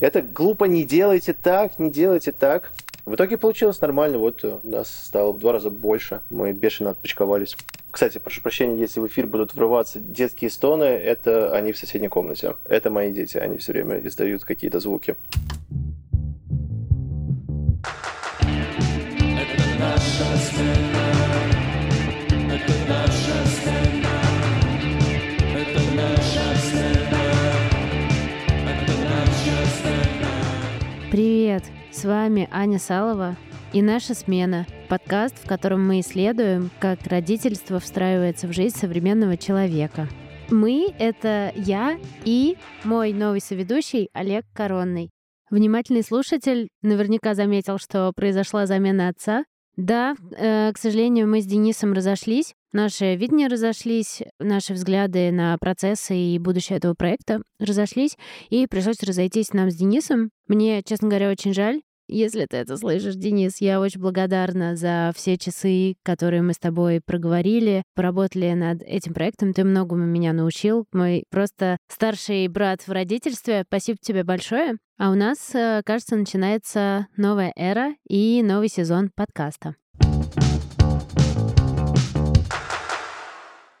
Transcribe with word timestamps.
Это 0.00 0.22
глупо, 0.22 0.64
не 0.64 0.84
делайте 0.84 1.34
так, 1.34 1.78
не 1.78 1.90
делайте 1.90 2.32
так. 2.32 2.72
В 3.04 3.14
итоге 3.14 3.36
получилось 3.36 3.80
нормально, 3.80 4.18
вот 4.18 4.42
у 4.44 4.60
нас 4.62 4.88
стало 5.06 5.32
в 5.32 5.38
два 5.38 5.52
раза 5.52 5.70
больше, 5.70 6.22
мы 6.30 6.52
бешено 6.52 6.90
отпочковались. 6.90 7.56
Кстати, 7.90 8.18
прошу 8.18 8.40
прощения, 8.40 8.78
если 8.78 9.00
в 9.00 9.06
эфир 9.06 9.26
будут 9.26 9.52
врываться 9.52 9.98
детские 10.00 10.50
стоны, 10.50 10.84
это 10.84 11.52
они 11.54 11.72
в 11.72 11.78
соседней 11.78 12.08
комнате. 12.08 12.54
Это 12.64 12.90
мои 12.90 13.12
дети, 13.12 13.36
они 13.36 13.58
все 13.58 13.72
время 13.72 13.98
издают 14.06 14.44
какие-то 14.44 14.80
звуки. 14.80 15.16
Привет! 20.00 20.79
С 32.00 32.04
вами 32.06 32.48
Аня 32.50 32.78
Салова 32.78 33.36
и 33.74 33.82
наша 33.82 34.14
смена– 34.14 34.66
подкаст, 34.88 35.36
в 35.36 35.46
котором 35.46 35.86
мы 35.86 36.00
исследуем, 36.00 36.70
как 36.78 37.06
родительство 37.06 37.78
встраивается 37.78 38.48
в 38.48 38.54
жизнь 38.54 38.74
современного 38.74 39.36
человека. 39.36 40.08
Мы— 40.48 40.94
это 40.98 41.52
я 41.54 41.98
и 42.24 42.56
мой 42.84 43.12
новый 43.12 43.42
соведущий 43.42 44.08
Олег 44.14 44.46
Коронный. 44.54 45.10
Внимательный 45.50 46.02
слушатель 46.02 46.68
наверняка 46.80 47.34
заметил, 47.34 47.76
что 47.76 48.10
произошла 48.16 48.64
замена 48.64 49.08
отца, 49.08 49.44
да, 49.76 50.14
э, 50.36 50.72
к 50.72 50.78
сожалению, 50.78 51.28
мы 51.28 51.42
с 51.42 51.46
Денисом 51.46 51.92
разошлись. 51.92 52.54
Наши 52.72 53.14
видения 53.14 53.48
разошлись, 53.48 54.22
наши 54.38 54.72
взгляды 54.72 55.30
на 55.32 55.56
процессы 55.58 56.16
и 56.16 56.38
будущее 56.38 56.78
этого 56.78 56.94
проекта 56.94 57.42
разошлись, 57.58 58.16
и 58.48 58.66
пришлось 58.66 59.02
разойтись 59.02 59.52
нам 59.52 59.70
с 59.70 59.76
Денисом. 59.76 60.30
Мне, 60.48 60.82
честно 60.82 61.08
говоря, 61.08 61.30
очень 61.30 61.52
жаль. 61.52 61.82
Если 62.12 62.44
ты 62.46 62.56
это 62.56 62.76
слышишь, 62.76 63.14
Денис, 63.14 63.60
я 63.60 63.80
очень 63.80 64.00
благодарна 64.00 64.74
за 64.74 65.12
все 65.14 65.38
часы, 65.38 65.94
которые 66.02 66.42
мы 66.42 66.54
с 66.54 66.58
тобой 66.58 67.00
проговорили, 67.00 67.84
поработали 67.94 68.52
над 68.52 68.82
этим 68.82 69.14
проектом. 69.14 69.52
Ты 69.52 69.62
многому 69.62 70.06
меня 70.06 70.32
научил. 70.32 70.86
Мой 70.92 71.22
просто 71.30 71.76
старший 71.86 72.48
брат 72.48 72.80
в 72.84 72.90
родительстве. 72.90 73.62
Спасибо 73.64 73.98
тебе 74.02 74.24
большое. 74.24 74.78
А 74.98 75.12
у 75.12 75.14
нас, 75.14 75.54
э, 75.54 75.82
кажется, 75.86 76.16
начинается 76.16 77.06
новая 77.16 77.52
эра 77.54 77.94
и 78.08 78.42
новый 78.42 78.66
сезон 78.66 79.10
подкаста. 79.14 79.76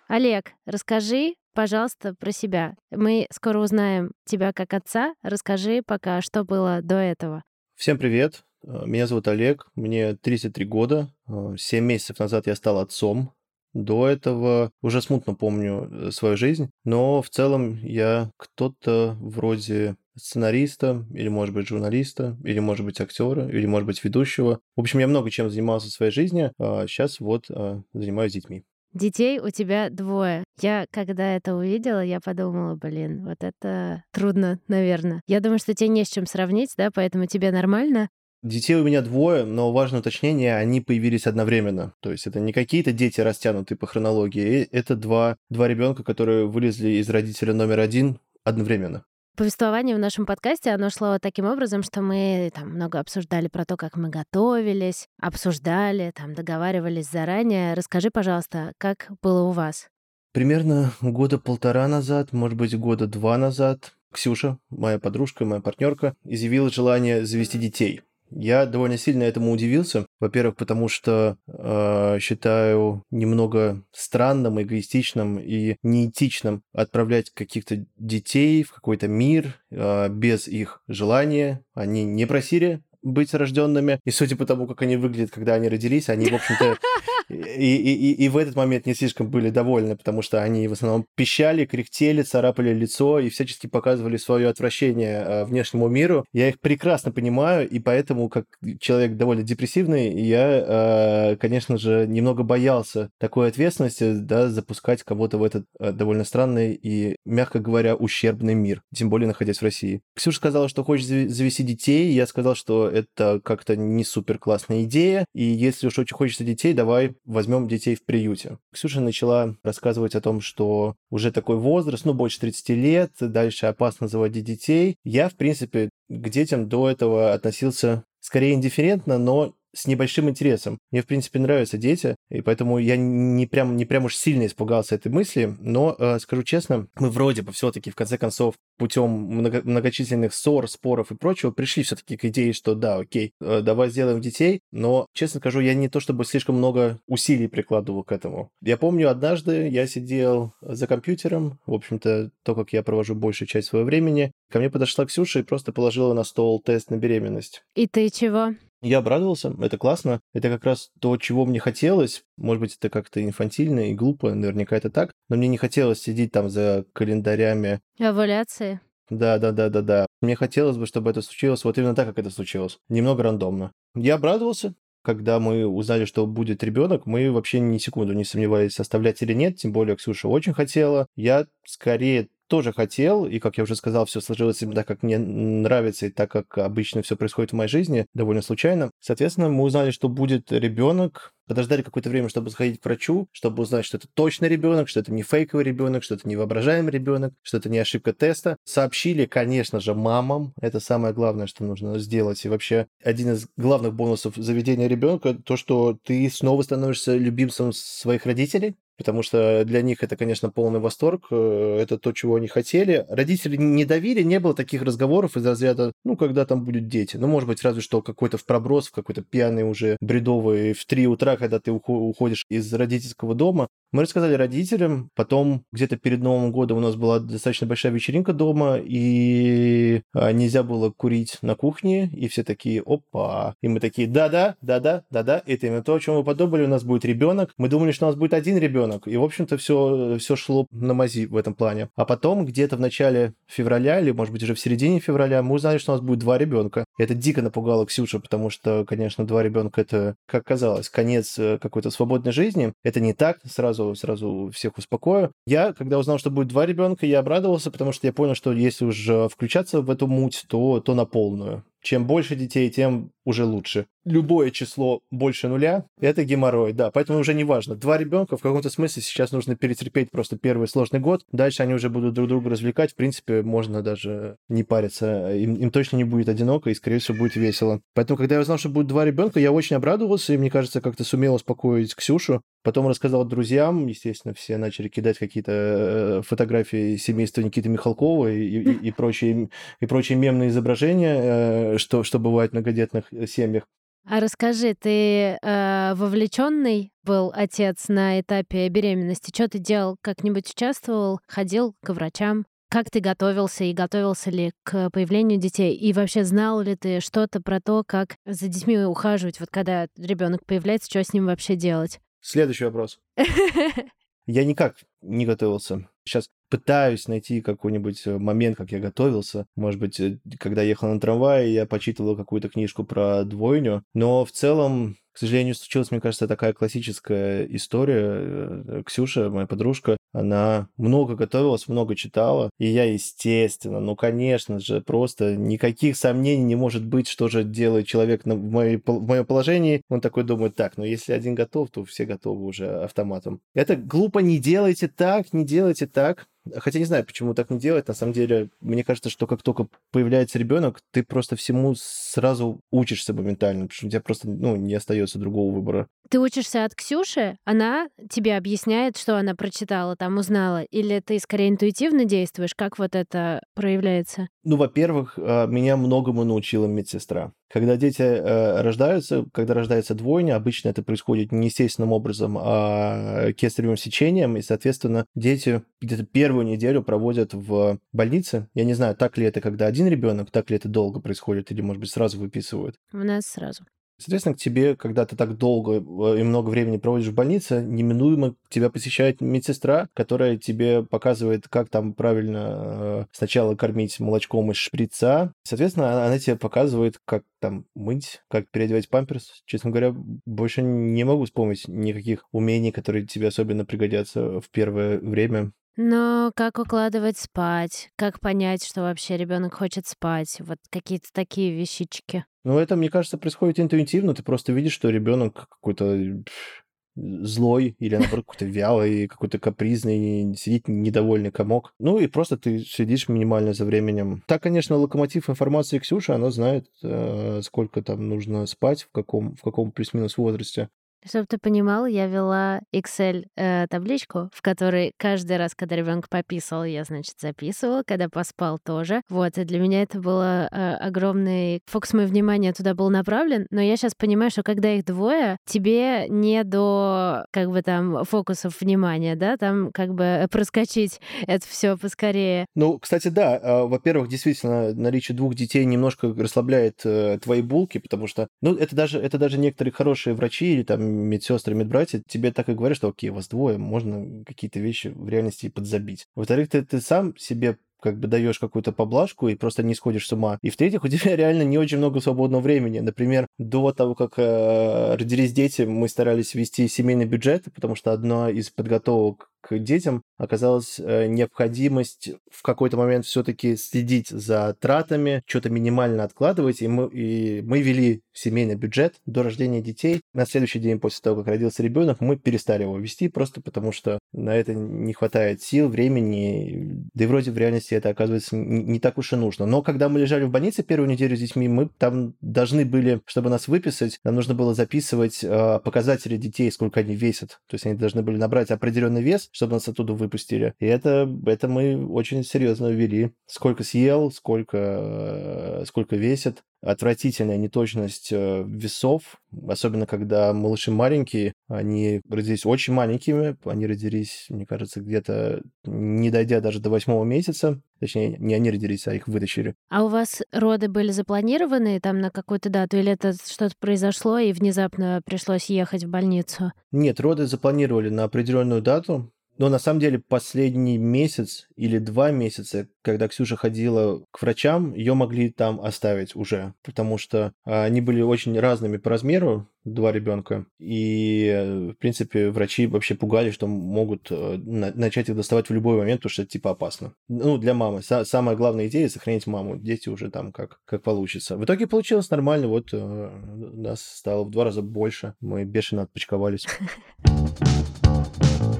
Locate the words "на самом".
347.88-348.12, 539.48-539.80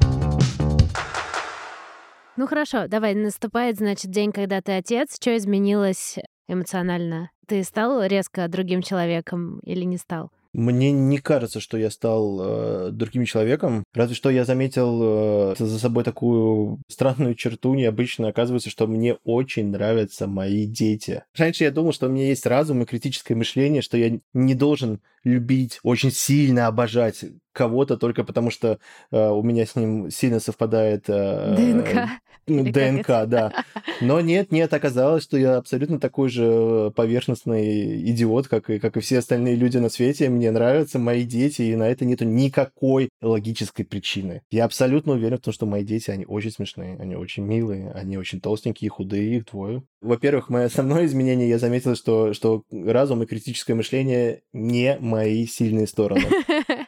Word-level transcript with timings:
Ну 2.36 2.46
хорошо, 2.46 2.86
давай, 2.86 3.14
наступает, 3.14 3.76
значит, 3.76 4.10
день, 4.10 4.32
когда 4.32 4.60
ты 4.62 4.72
отец. 4.72 5.16
Что 5.20 5.36
изменилось 5.36 6.16
эмоционально? 6.48 7.30
Ты 7.46 7.62
стал 7.64 8.02
резко 8.04 8.48
другим 8.48 8.82
человеком 8.82 9.58
или 9.60 9.84
не 9.84 9.96
стал? 9.96 10.30
Мне 10.52 10.90
не 10.90 11.18
кажется, 11.18 11.60
что 11.60 11.76
я 11.78 11.90
стал 11.90 12.40
э, 12.40 12.90
другим 12.90 13.24
человеком. 13.24 13.84
Разве 13.94 14.16
что 14.16 14.30
я 14.30 14.44
заметил 14.44 15.52
э, 15.52 15.54
за 15.58 15.78
собой 15.78 16.02
такую 16.02 16.80
странную 16.88 17.36
черту 17.36 17.74
необычную. 17.74 18.30
Оказывается, 18.30 18.68
что 18.68 18.88
мне 18.88 19.14
очень 19.22 19.70
нравятся 19.70 20.26
мои 20.26 20.66
дети. 20.66 21.22
Раньше 21.36 21.64
я 21.64 21.70
думал, 21.70 21.92
что 21.92 22.06
у 22.06 22.10
меня 22.10 22.26
есть 22.26 22.46
разум 22.46 22.82
и 22.82 22.86
критическое 22.86 23.36
мышление, 23.36 23.80
что 23.80 23.96
я 23.96 24.18
не 24.32 24.54
должен 24.54 25.00
любить, 25.24 25.80
очень 25.82 26.10
сильно 26.10 26.66
обожать 26.66 27.24
кого-то 27.52 27.96
только 27.96 28.24
потому, 28.24 28.50
что 28.50 28.78
э, 29.10 29.28
у 29.28 29.42
меня 29.42 29.66
с 29.66 29.74
ним 29.76 30.10
сильно 30.10 30.40
совпадает... 30.40 31.04
Э, 31.08 31.54
ДНК. 31.56 32.20
Ну, 32.46 32.64
ДНК, 32.64 33.26
да. 33.26 33.64
Но 34.00 34.20
нет, 34.20 34.50
нет, 34.50 34.72
оказалось, 34.72 35.24
что 35.24 35.36
я 35.36 35.56
абсолютно 35.56 36.00
такой 36.00 36.28
же 36.28 36.92
поверхностный 36.96 38.10
идиот, 38.10 38.48
как 38.48 38.70
и, 38.70 38.78
как 38.78 38.96
и 38.96 39.00
все 39.00 39.18
остальные 39.18 39.56
люди 39.56 39.78
на 39.78 39.88
свете. 39.88 40.28
Мне 40.28 40.50
нравятся 40.50 40.98
мои 40.98 41.24
дети, 41.24 41.62
и 41.62 41.76
на 41.76 41.88
это 41.88 42.04
нету 42.04 42.24
никакой 42.24 43.10
логической 43.20 43.84
причины. 43.84 44.42
Я 44.50 44.64
абсолютно 44.64 45.12
уверен 45.12 45.38
в 45.38 45.42
том, 45.42 45.52
что 45.52 45.66
мои 45.66 45.84
дети, 45.84 46.10
они 46.10 46.24
очень 46.26 46.52
смешные, 46.52 46.96
они 46.98 47.14
очень 47.14 47.44
милые, 47.44 47.90
они 47.92 48.16
очень 48.16 48.40
толстенькие, 48.40 48.90
худые, 48.90 49.36
их 49.36 49.46
двое. 49.46 49.82
Во-первых, 50.00 50.48
мое 50.48 50.64
основное 50.64 51.04
изменение, 51.04 51.48
я 51.48 51.58
заметил, 51.58 51.94
что, 51.94 52.32
что 52.32 52.64
разум 52.70 53.22
и 53.22 53.26
критическое 53.26 53.74
мышление 53.74 54.42
не 54.52 54.96
мои 54.98 55.46
сильные 55.46 55.86
стороны. 55.86 56.24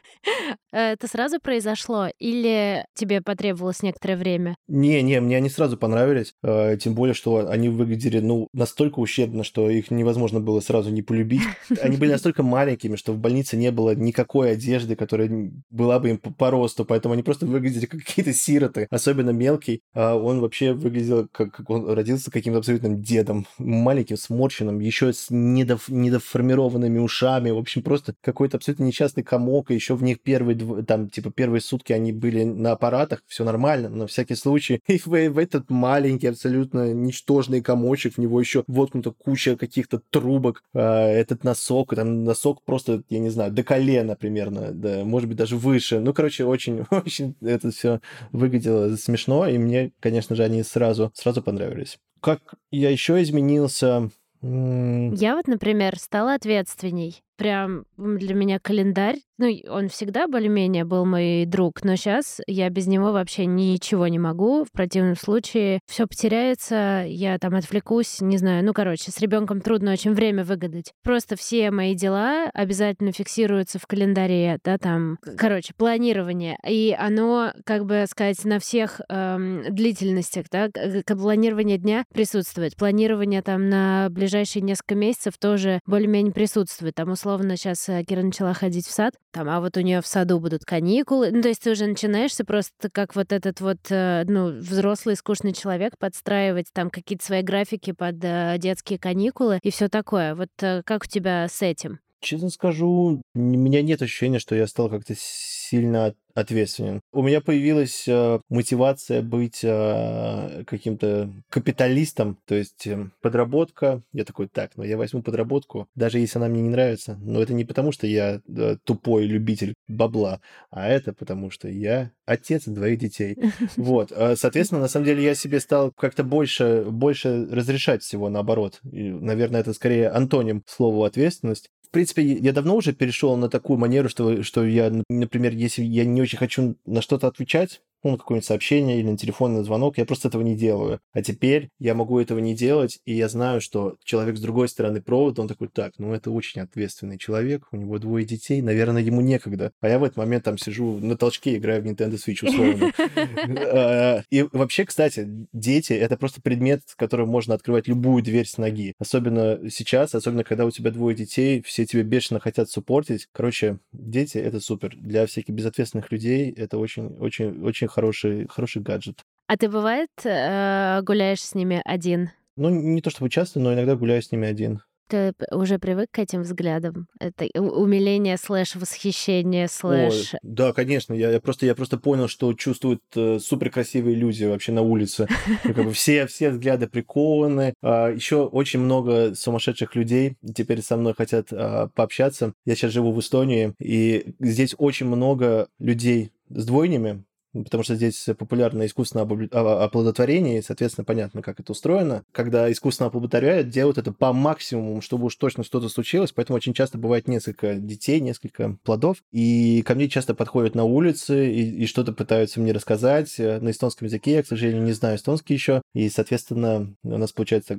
Это 0.73 1.07
сразу 1.07 1.39
произошло 1.41 2.09
или 2.19 2.87
тебе 2.95 3.21
потребовалось 3.21 3.83
некоторое 3.83 4.17
время? 4.17 4.57
Не-не, 4.69 5.21
мне 5.21 5.37
они 5.37 5.51
сразу 5.51 5.77
понравились, 5.77 6.33
э, 6.43 6.79
тем 6.81 6.95
более, 6.95 7.15
что 7.15 7.49
они 7.49 7.69
выглядели, 7.69 8.21
ну, 8.21 8.49
настолько 8.55 9.01
ущербно, 9.01 9.45
что 9.45 9.69
их 9.69 9.91
невозможно 9.91 10.41
было 10.41 10.61
сразу 10.61 10.91
не 10.91 11.03
полюбить. 11.03 11.43
Они 11.83 11.97
были 11.97 12.13
настолько 12.13 12.43
маленькими, 12.43 12.97
что 12.97 13.13
в 13.13 13.19
больнице 13.19 13.57
не 13.57 13.71
было 13.71 13.95
никакой 13.95 14.53
одежды, 14.53 14.97
которая 14.97 15.53
была 15.71 15.99
бы 15.99 16.11
им 16.11 16.19
по 16.19 16.51
росту, 16.51 16.85
поэтому 16.85 17.15
они 17.15 17.23
просто 17.23 17.47
выглядели 17.47 17.87
как 17.87 18.01
какие-то 18.01 18.33
сироты, 18.33 18.87
особенно 18.91 19.31
мелкий. 19.31 19.83
А 19.95 20.15
он 20.15 20.41
вообще 20.41 20.73
выглядел, 20.73 21.29
как, 21.31 21.53
как 21.53 21.69
он 21.71 21.89
родился 21.91 22.31
каким-то 22.31 22.59
абсолютным 22.59 23.03
дедом, 23.03 23.47
маленьким, 23.59 24.17
сморщенным, 24.17 24.81
еще 24.81 25.13
с 25.13 25.27
недоф, 25.31 25.89
недоформированными 25.89 26.99
ушами, 26.99 27.51
в 27.51 27.59
общем, 27.59 27.83
просто 27.83 28.15
какой-то 28.21 28.57
абсолютно 28.57 28.85
несчастный 28.85 29.23
комок, 29.23 29.71
и 29.71 29.75
еще 29.75 29.95
в 29.95 30.03
них 30.03 30.12
первые 30.15 30.57
там, 30.85 31.09
типа, 31.09 31.31
первые 31.31 31.61
сутки 31.61 31.93
они 31.93 32.13
были 32.13 32.45
на 32.45 32.73
аппаратах, 32.73 33.23
все 33.27 33.45
нормально, 33.45 33.89
но 33.89 33.97
на 33.97 34.07
всякий 34.07 34.35
случай. 34.35 34.81
И 34.87 34.99
в, 34.99 35.07
в 35.07 35.39
этот 35.39 35.71
маленький, 35.71 36.29
абсолютно 36.29 36.93
ничтожный 36.93 37.61
комочек, 37.61 38.15
в 38.15 38.19
него 38.19 38.41
еще 38.41 38.65
воткнута 38.67 39.11
куча 39.11 39.57
каких-то 39.57 40.01
трубок, 40.11 40.63
э, 40.75 40.81
этот 40.81 41.45
носок, 41.45 41.95
там 41.95 42.25
носок 42.25 42.63
просто, 42.65 43.03
я 43.09 43.19
не 43.19 43.31
знаю, 43.31 43.53
до 43.53 43.63
колена 43.63 44.17
примерно, 44.17 44.73
да, 44.73 45.05
может 45.05 45.29
быть, 45.29 45.39
даже 45.39 45.57
выше. 45.57 46.01
Ну, 46.01 46.13
короче, 46.13 46.45
очень, 46.45 46.85
очень 46.91 47.35
это 47.41 47.71
все 47.71 48.01
выглядело 48.33 48.97
смешно, 48.97 49.47
и 49.47 49.59
мне, 49.59 49.93
конечно 50.01 50.37
же, 50.37 50.45
они 50.45 50.63
сразу, 50.63 51.11
сразу 51.15 51.43
понравились. 51.43 51.99
Как 52.21 52.41
я 52.71 52.91
еще 52.91 53.21
изменился, 53.23 54.11
я 54.43 55.37
вот, 55.37 55.47
например, 55.47 55.99
стала 55.99 56.35
ответственней 56.35 57.23
прям 57.37 57.85
для 57.97 58.35
меня 58.35 58.59
календарь. 58.59 59.17
Ну, 59.39 59.49
он 59.69 59.89
всегда 59.89 60.29
более-менее 60.29 60.85
был 60.85 61.05
мой 61.05 61.47
друг, 61.47 61.83
но 61.83 61.97
сейчас 61.97 62.41
я 62.47 62.69
без 62.71 62.87
него 62.87 63.13
вообще 63.13 63.47
ничего 63.47 64.07
не 64.07 64.19
могу. 64.19 64.65
В 64.65 64.71
противном 64.71 65.17
случае 65.17 65.81
все 65.91 66.07
потеряется, 66.07 67.05
я 67.09 67.39
там 67.39 67.57
отвлекусь, 67.57 68.21
не 68.21 68.37
знаю. 68.37 68.65
Ну, 68.65 68.73
короче, 68.73 69.11
с 69.11 69.19
ребенком 69.19 69.61
трудно 69.61 69.93
очень 69.93 70.13
время 70.13 70.45
выгадать. 70.45 70.93
Просто 71.03 71.37
все 71.37 71.71
мои 71.71 71.95
дела 71.95 72.51
обязательно 72.55 73.13
фиксируются 73.13 73.79
в 73.79 73.87
календаре, 73.87 74.59
да, 74.65 74.79
там, 74.79 75.19
короче, 75.37 75.73
планирование. 75.77 76.57
И 76.69 76.95
оно, 76.97 77.53
как 77.65 77.85
бы 77.85 78.05
сказать, 78.09 78.45
на 78.45 78.61
всех 78.61 79.01
эм, 79.09 79.65
длительностях, 79.75 80.47
да, 80.51 80.69
планирование 81.07 81.79
дня 81.79 82.05
присутствует. 82.15 82.77
Планирование 82.77 83.43
там 83.43 83.69
на 83.69 84.09
ближайшие 84.11 84.63
несколько 84.63 84.95
месяцев 84.95 85.35
тоже 85.39 85.81
более-менее 85.87 86.33
присутствует. 86.33 86.95
Там, 86.95 87.11
условно, 87.23 87.57
сейчас 87.57 87.89
э, 87.89 88.03
Кира 88.03 88.23
начала 88.23 88.53
ходить 88.53 88.85
в 88.85 88.91
сад, 88.91 89.15
там, 89.31 89.49
а 89.49 89.61
вот 89.61 89.77
у 89.77 89.81
нее 89.81 90.01
в 90.01 90.07
саду 90.09 90.41
будут 90.41 90.65
каникулы. 90.65 91.31
Ну, 91.31 91.41
то 91.41 91.49
есть 91.49 91.63
ты 91.63 91.71
уже 91.71 91.87
начинаешься 91.87 92.45
просто 92.45 92.91
как 92.91 93.15
вот 93.15 93.31
этот 93.31 93.61
вот, 93.61 93.79
э, 93.91 94.25
ну, 94.27 94.49
взрослый 94.49 95.15
скучный 95.15 95.53
человек 95.53 95.93
подстраивать 95.99 96.67
там 96.73 96.91
какие-то 96.91 97.25
свои 97.25 97.43
графики 97.43 97.93
под 97.93 98.17
э, 98.25 98.57
детские 98.59 98.99
каникулы 98.99 99.61
и 99.63 99.71
все 99.71 99.89
такое. 99.89 100.35
Вот 100.35 100.51
как 100.59 101.05
у 101.05 101.09
тебя 101.09 101.47
с 101.49 101.63
этим? 101.63 102.01
Честно 102.23 102.51
скажу, 102.51 103.21
у 103.35 103.39
меня 103.39 103.83
нет 103.83 104.01
ощущения, 104.01 104.39
что 104.39 104.55
я 104.55 104.69
стал 104.69 104.89
как-то 104.89 105.15
сильно 105.19 106.15
ответственен. 106.35 107.01
У 107.13 107.23
меня 107.23 107.41
появилась 107.41 108.07
э, 108.07 108.39
мотивация 108.49 109.23
быть 109.23 109.61
э, 109.65 110.63
каким-то 110.67 111.33
капиталистом, 111.51 112.39
то 112.47 112.55
есть 112.55 112.87
э, 112.87 113.11
подработка. 113.21 114.03
Я 114.13 114.25
такой, 114.25 114.47
так, 114.47 114.71
ну 114.77 114.85
я 114.85 114.97
возьму 114.97 115.23
подработку, 115.23 115.89
даже 115.97 116.21
если 116.21 116.39
она 116.39 116.49
мне 116.49 116.63
не 116.63 116.71
нравится. 116.71 117.19
Но 117.21 117.43
это 117.43 117.55
не 117.55 117.65
потому, 117.65 117.91
что 117.91 118.07
я 118.07 118.41
э, 118.47 118.77
тупой 118.85 119.25
любитель 119.25 119.75
бабла, 119.89 120.41
а 120.71 120.89
это 120.89 121.13
потому, 121.13 121.51
что 121.51 121.69
я 121.69 122.13
отец 122.25 122.65
двоих 122.67 122.99
детей. 122.99 123.37
Вот. 123.77 124.13
А, 124.13 124.37
соответственно, 124.37 124.81
на 124.81 124.89
самом 124.89 125.07
деле 125.07 125.25
я 125.25 125.35
себе 125.35 125.59
стал 125.59 125.91
как-то 125.91 126.23
больше, 126.23 126.85
больше 126.89 127.47
разрешать 127.51 128.03
всего 128.03 128.29
наоборот. 128.29 128.81
И, 128.91 129.11
наверное, 129.11 129.61
это 129.61 129.75
скорее 129.75 130.09
антоним 130.09 130.63
слову 130.67 131.05
ответственность 131.05 131.69
принципе, 131.93 132.23
я 132.23 132.53
давно 132.53 132.77
уже 132.77 132.93
перешел 132.93 133.37
на 133.37 133.49
такую 133.49 133.79
манеру, 133.79 134.09
что, 134.09 134.43
что 134.43 134.65
я, 134.65 134.93
например, 135.09 135.53
если 135.53 135.83
я 135.83 136.05
не 136.05 136.23
очень 136.23 136.39
хочу 136.39 136.77
на 136.87 137.03
что-то 137.03 137.27
отвечать, 137.27 137.83
ну, 138.03 138.17
какое-нибудь 138.17 138.47
сообщение 138.47 138.99
или 138.99 139.11
на 139.11 139.17
телефонный 139.17 139.65
звонок, 139.65 139.99
я 139.99 140.05
просто 140.05 140.29
этого 140.29 140.43
не 140.43 140.57
делаю. 140.57 141.01
А 141.13 141.23
теперь 141.23 141.69
я 141.79 141.95
могу 141.95 142.19
этого 142.19 142.39
не 142.39 142.55
делать, 142.55 143.01
и 143.05 143.15
я 143.15 143.29
знаю, 143.29 143.61
что 143.61 143.97
человек 144.05 144.37
с 144.37 144.41
другой 144.41 144.69
стороны 144.69 145.01
провода, 145.01 145.43
он 145.43 145.49
такой, 145.49 145.69
так, 145.69 145.93
ну 145.99 146.13
это 146.13 146.31
очень 146.31 146.61
ответственный 146.61 147.19
человек, 147.19 147.67
у 147.73 147.77
него 147.77 147.99
двое 147.99 148.25
детей, 148.25 148.63
наверное, 148.63 149.03
ему 149.03 149.21
некогда. 149.21 149.73
А 149.81 149.89
я 149.89 149.99
в 149.99 150.05
этот 150.05 150.17
момент 150.17 150.45
там 150.45 150.59
сижу 150.59 150.99
на 150.99 151.17
толчке, 151.17 151.57
играю 151.57 151.83
в 151.83 151.87
Nintendo 151.87 152.15
Switch 152.15 152.47
условно. 152.47 152.93
А, 153.73 154.23
и 154.31 154.47
вообще, 154.53 154.85
кстати, 154.85 155.29
дети— 155.53 155.93
это 155.95 156.17
просто 156.17 156.41
предмет, 156.41 156.83
которым 156.97 157.29
можно 157.29 157.55
открывать 157.55 157.89
любую 157.89 158.23
дверь 158.23 158.47
с 158.47 158.59
ноги. 158.59 158.95
Особенно 158.99 159.71
сейчас, 159.71 160.15
особенно 160.15 160.45
когда 160.45 160.67
у 160.67 160.71
тебя 160.71 160.91
двое 160.91 161.17
детей, 161.17 161.63
все 161.63 161.87
тебе 161.87 162.03
бешено 162.03 162.41
хотят 162.41 162.71
суппортить. 162.71 163.29
Короче, 163.33 163.79
дети— 163.93 164.39
это 164.39 164.61
супер. 164.61 164.97
Для 164.97 165.27
всяких 165.27 165.55
безответственных 165.55 166.11
людей 166.11 166.51
это 166.51 166.79
очень-очень-очень 166.79 167.89
хороший, 167.93 168.49
хороший 168.49 168.83
гаджет. 168.83 169.23
А 169.47 169.57
ты 169.57 169.69
бывает 169.69 170.09
э, 170.25 171.01
гуляешь 171.03 171.43
с 171.43 171.55
ними 171.55 171.83
один? 171.85 172.31
Ну, 172.57 172.71
не 172.71 173.01
то 173.01 173.11
чтобы 173.11 173.31
часто, 173.31 173.61
но 173.61 173.73
иногда 173.75 173.97
гуляю 173.97 174.23
с 174.23 174.33
ними 174.33 174.49
один. 174.49 174.83
Ты 175.09 175.35
уже 175.51 175.79
привык 175.79 176.09
к 176.11 176.19
этим 176.19 176.41
взглядам? 176.41 177.07
Это 177.21 177.45
умиление 177.61 178.39
слэш 178.39 178.77
восхищение 178.77 179.69
слэш... 179.69 180.33
Ой, 180.33 180.39
да, 180.43 180.73
конечно. 180.73 181.13
Я, 181.13 181.31
я, 181.31 181.39
просто, 181.39 181.67
я 181.67 181.75
просто 181.75 181.99
понял, 181.99 182.29
что 182.29 182.55
чувствуют 182.55 183.03
э, 183.15 183.39
супер 183.39 183.69
красивые 183.69 184.17
люди 184.17 184.45
вообще 184.45 184.73
на 184.73 184.81
улице. 184.81 185.29
Ну, 185.65 185.75
как 185.75 185.85
бы 185.85 185.93
все, 185.93 186.27
все 186.27 186.49
взгляды 186.49 186.87
прикованы. 186.87 187.75
А, 187.83 188.09
еще 188.09 188.47
очень 188.47 188.81
много 188.81 189.35
сумасшедших 189.35 189.95
людей 189.97 190.39
теперь 190.55 190.81
со 190.81 190.97
мной 190.97 191.13
хотят 191.13 191.49
а, 191.53 191.89
пообщаться. 191.89 192.55
Я 192.65 192.75
сейчас 192.75 192.93
живу 192.93 193.13
в 193.13 193.21
Эстонии, 193.21 193.75
и 193.81 194.35
здесь 194.41 194.75
очень 194.79 195.07
много 195.07 195.69
людей 195.79 196.33
с 196.49 196.65
двойнями, 196.65 197.23
потому 197.53 197.85
что 197.85 197.95
здесь 197.95 198.29
популярно 198.39 198.87
искусственное 198.87 199.49
а, 199.53 199.85
оплодотворение, 199.85 200.59
и, 200.59 200.63
соответственно, 200.63 201.05
понятно, 201.05 201.43
как 201.43 201.61
это 201.61 201.73
устроено. 201.73 202.25
Когда 202.33 202.71
искусственно 202.71 203.09
оплодотворяют, 203.09 203.69
делают 203.69 203.99
это 203.99 204.13
по 204.13 204.33
максимуму, 204.33 205.01
чтобы 205.01 205.27
уж 205.27 205.37
точно 205.37 205.65
что-то 205.65 205.89
случилось, 205.89 206.33
поэтому 206.33 206.57
очень 206.57 206.75
часто 206.75 206.99
бывает 206.99 207.29
несколько 207.29 207.75
детей, 207.75 208.21
несколько 208.21 208.77
плодов, 208.83 209.19
и 209.33 209.83
ко 209.83 209.95
мне 209.95 210.09
часто 210.09 210.35
подходят 210.35 210.75
на 210.75 210.85
улице 210.85 211.51
и, 211.53 211.83
и 211.83 211.87
что-то 211.87 212.13
пытаются 212.13 212.61
мне 212.61 212.73
рассказать 212.73 213.39
на 213.39 213.71
эстонском 213.71 214.07
языке, 214.07 214.33
я, 214.33 214.43
к 214.43 214.47
сожалению, 214.47 214.83
не 214.83 214.93
знаю 214.93 215.17
эстонский 215.17 215.55
еще, 215.55 215.83
и, 215.95 216.09
соответственно, 216.09 216.95
у 217.03 217.19
нас 217.19 217.33
получается 217.33 217.79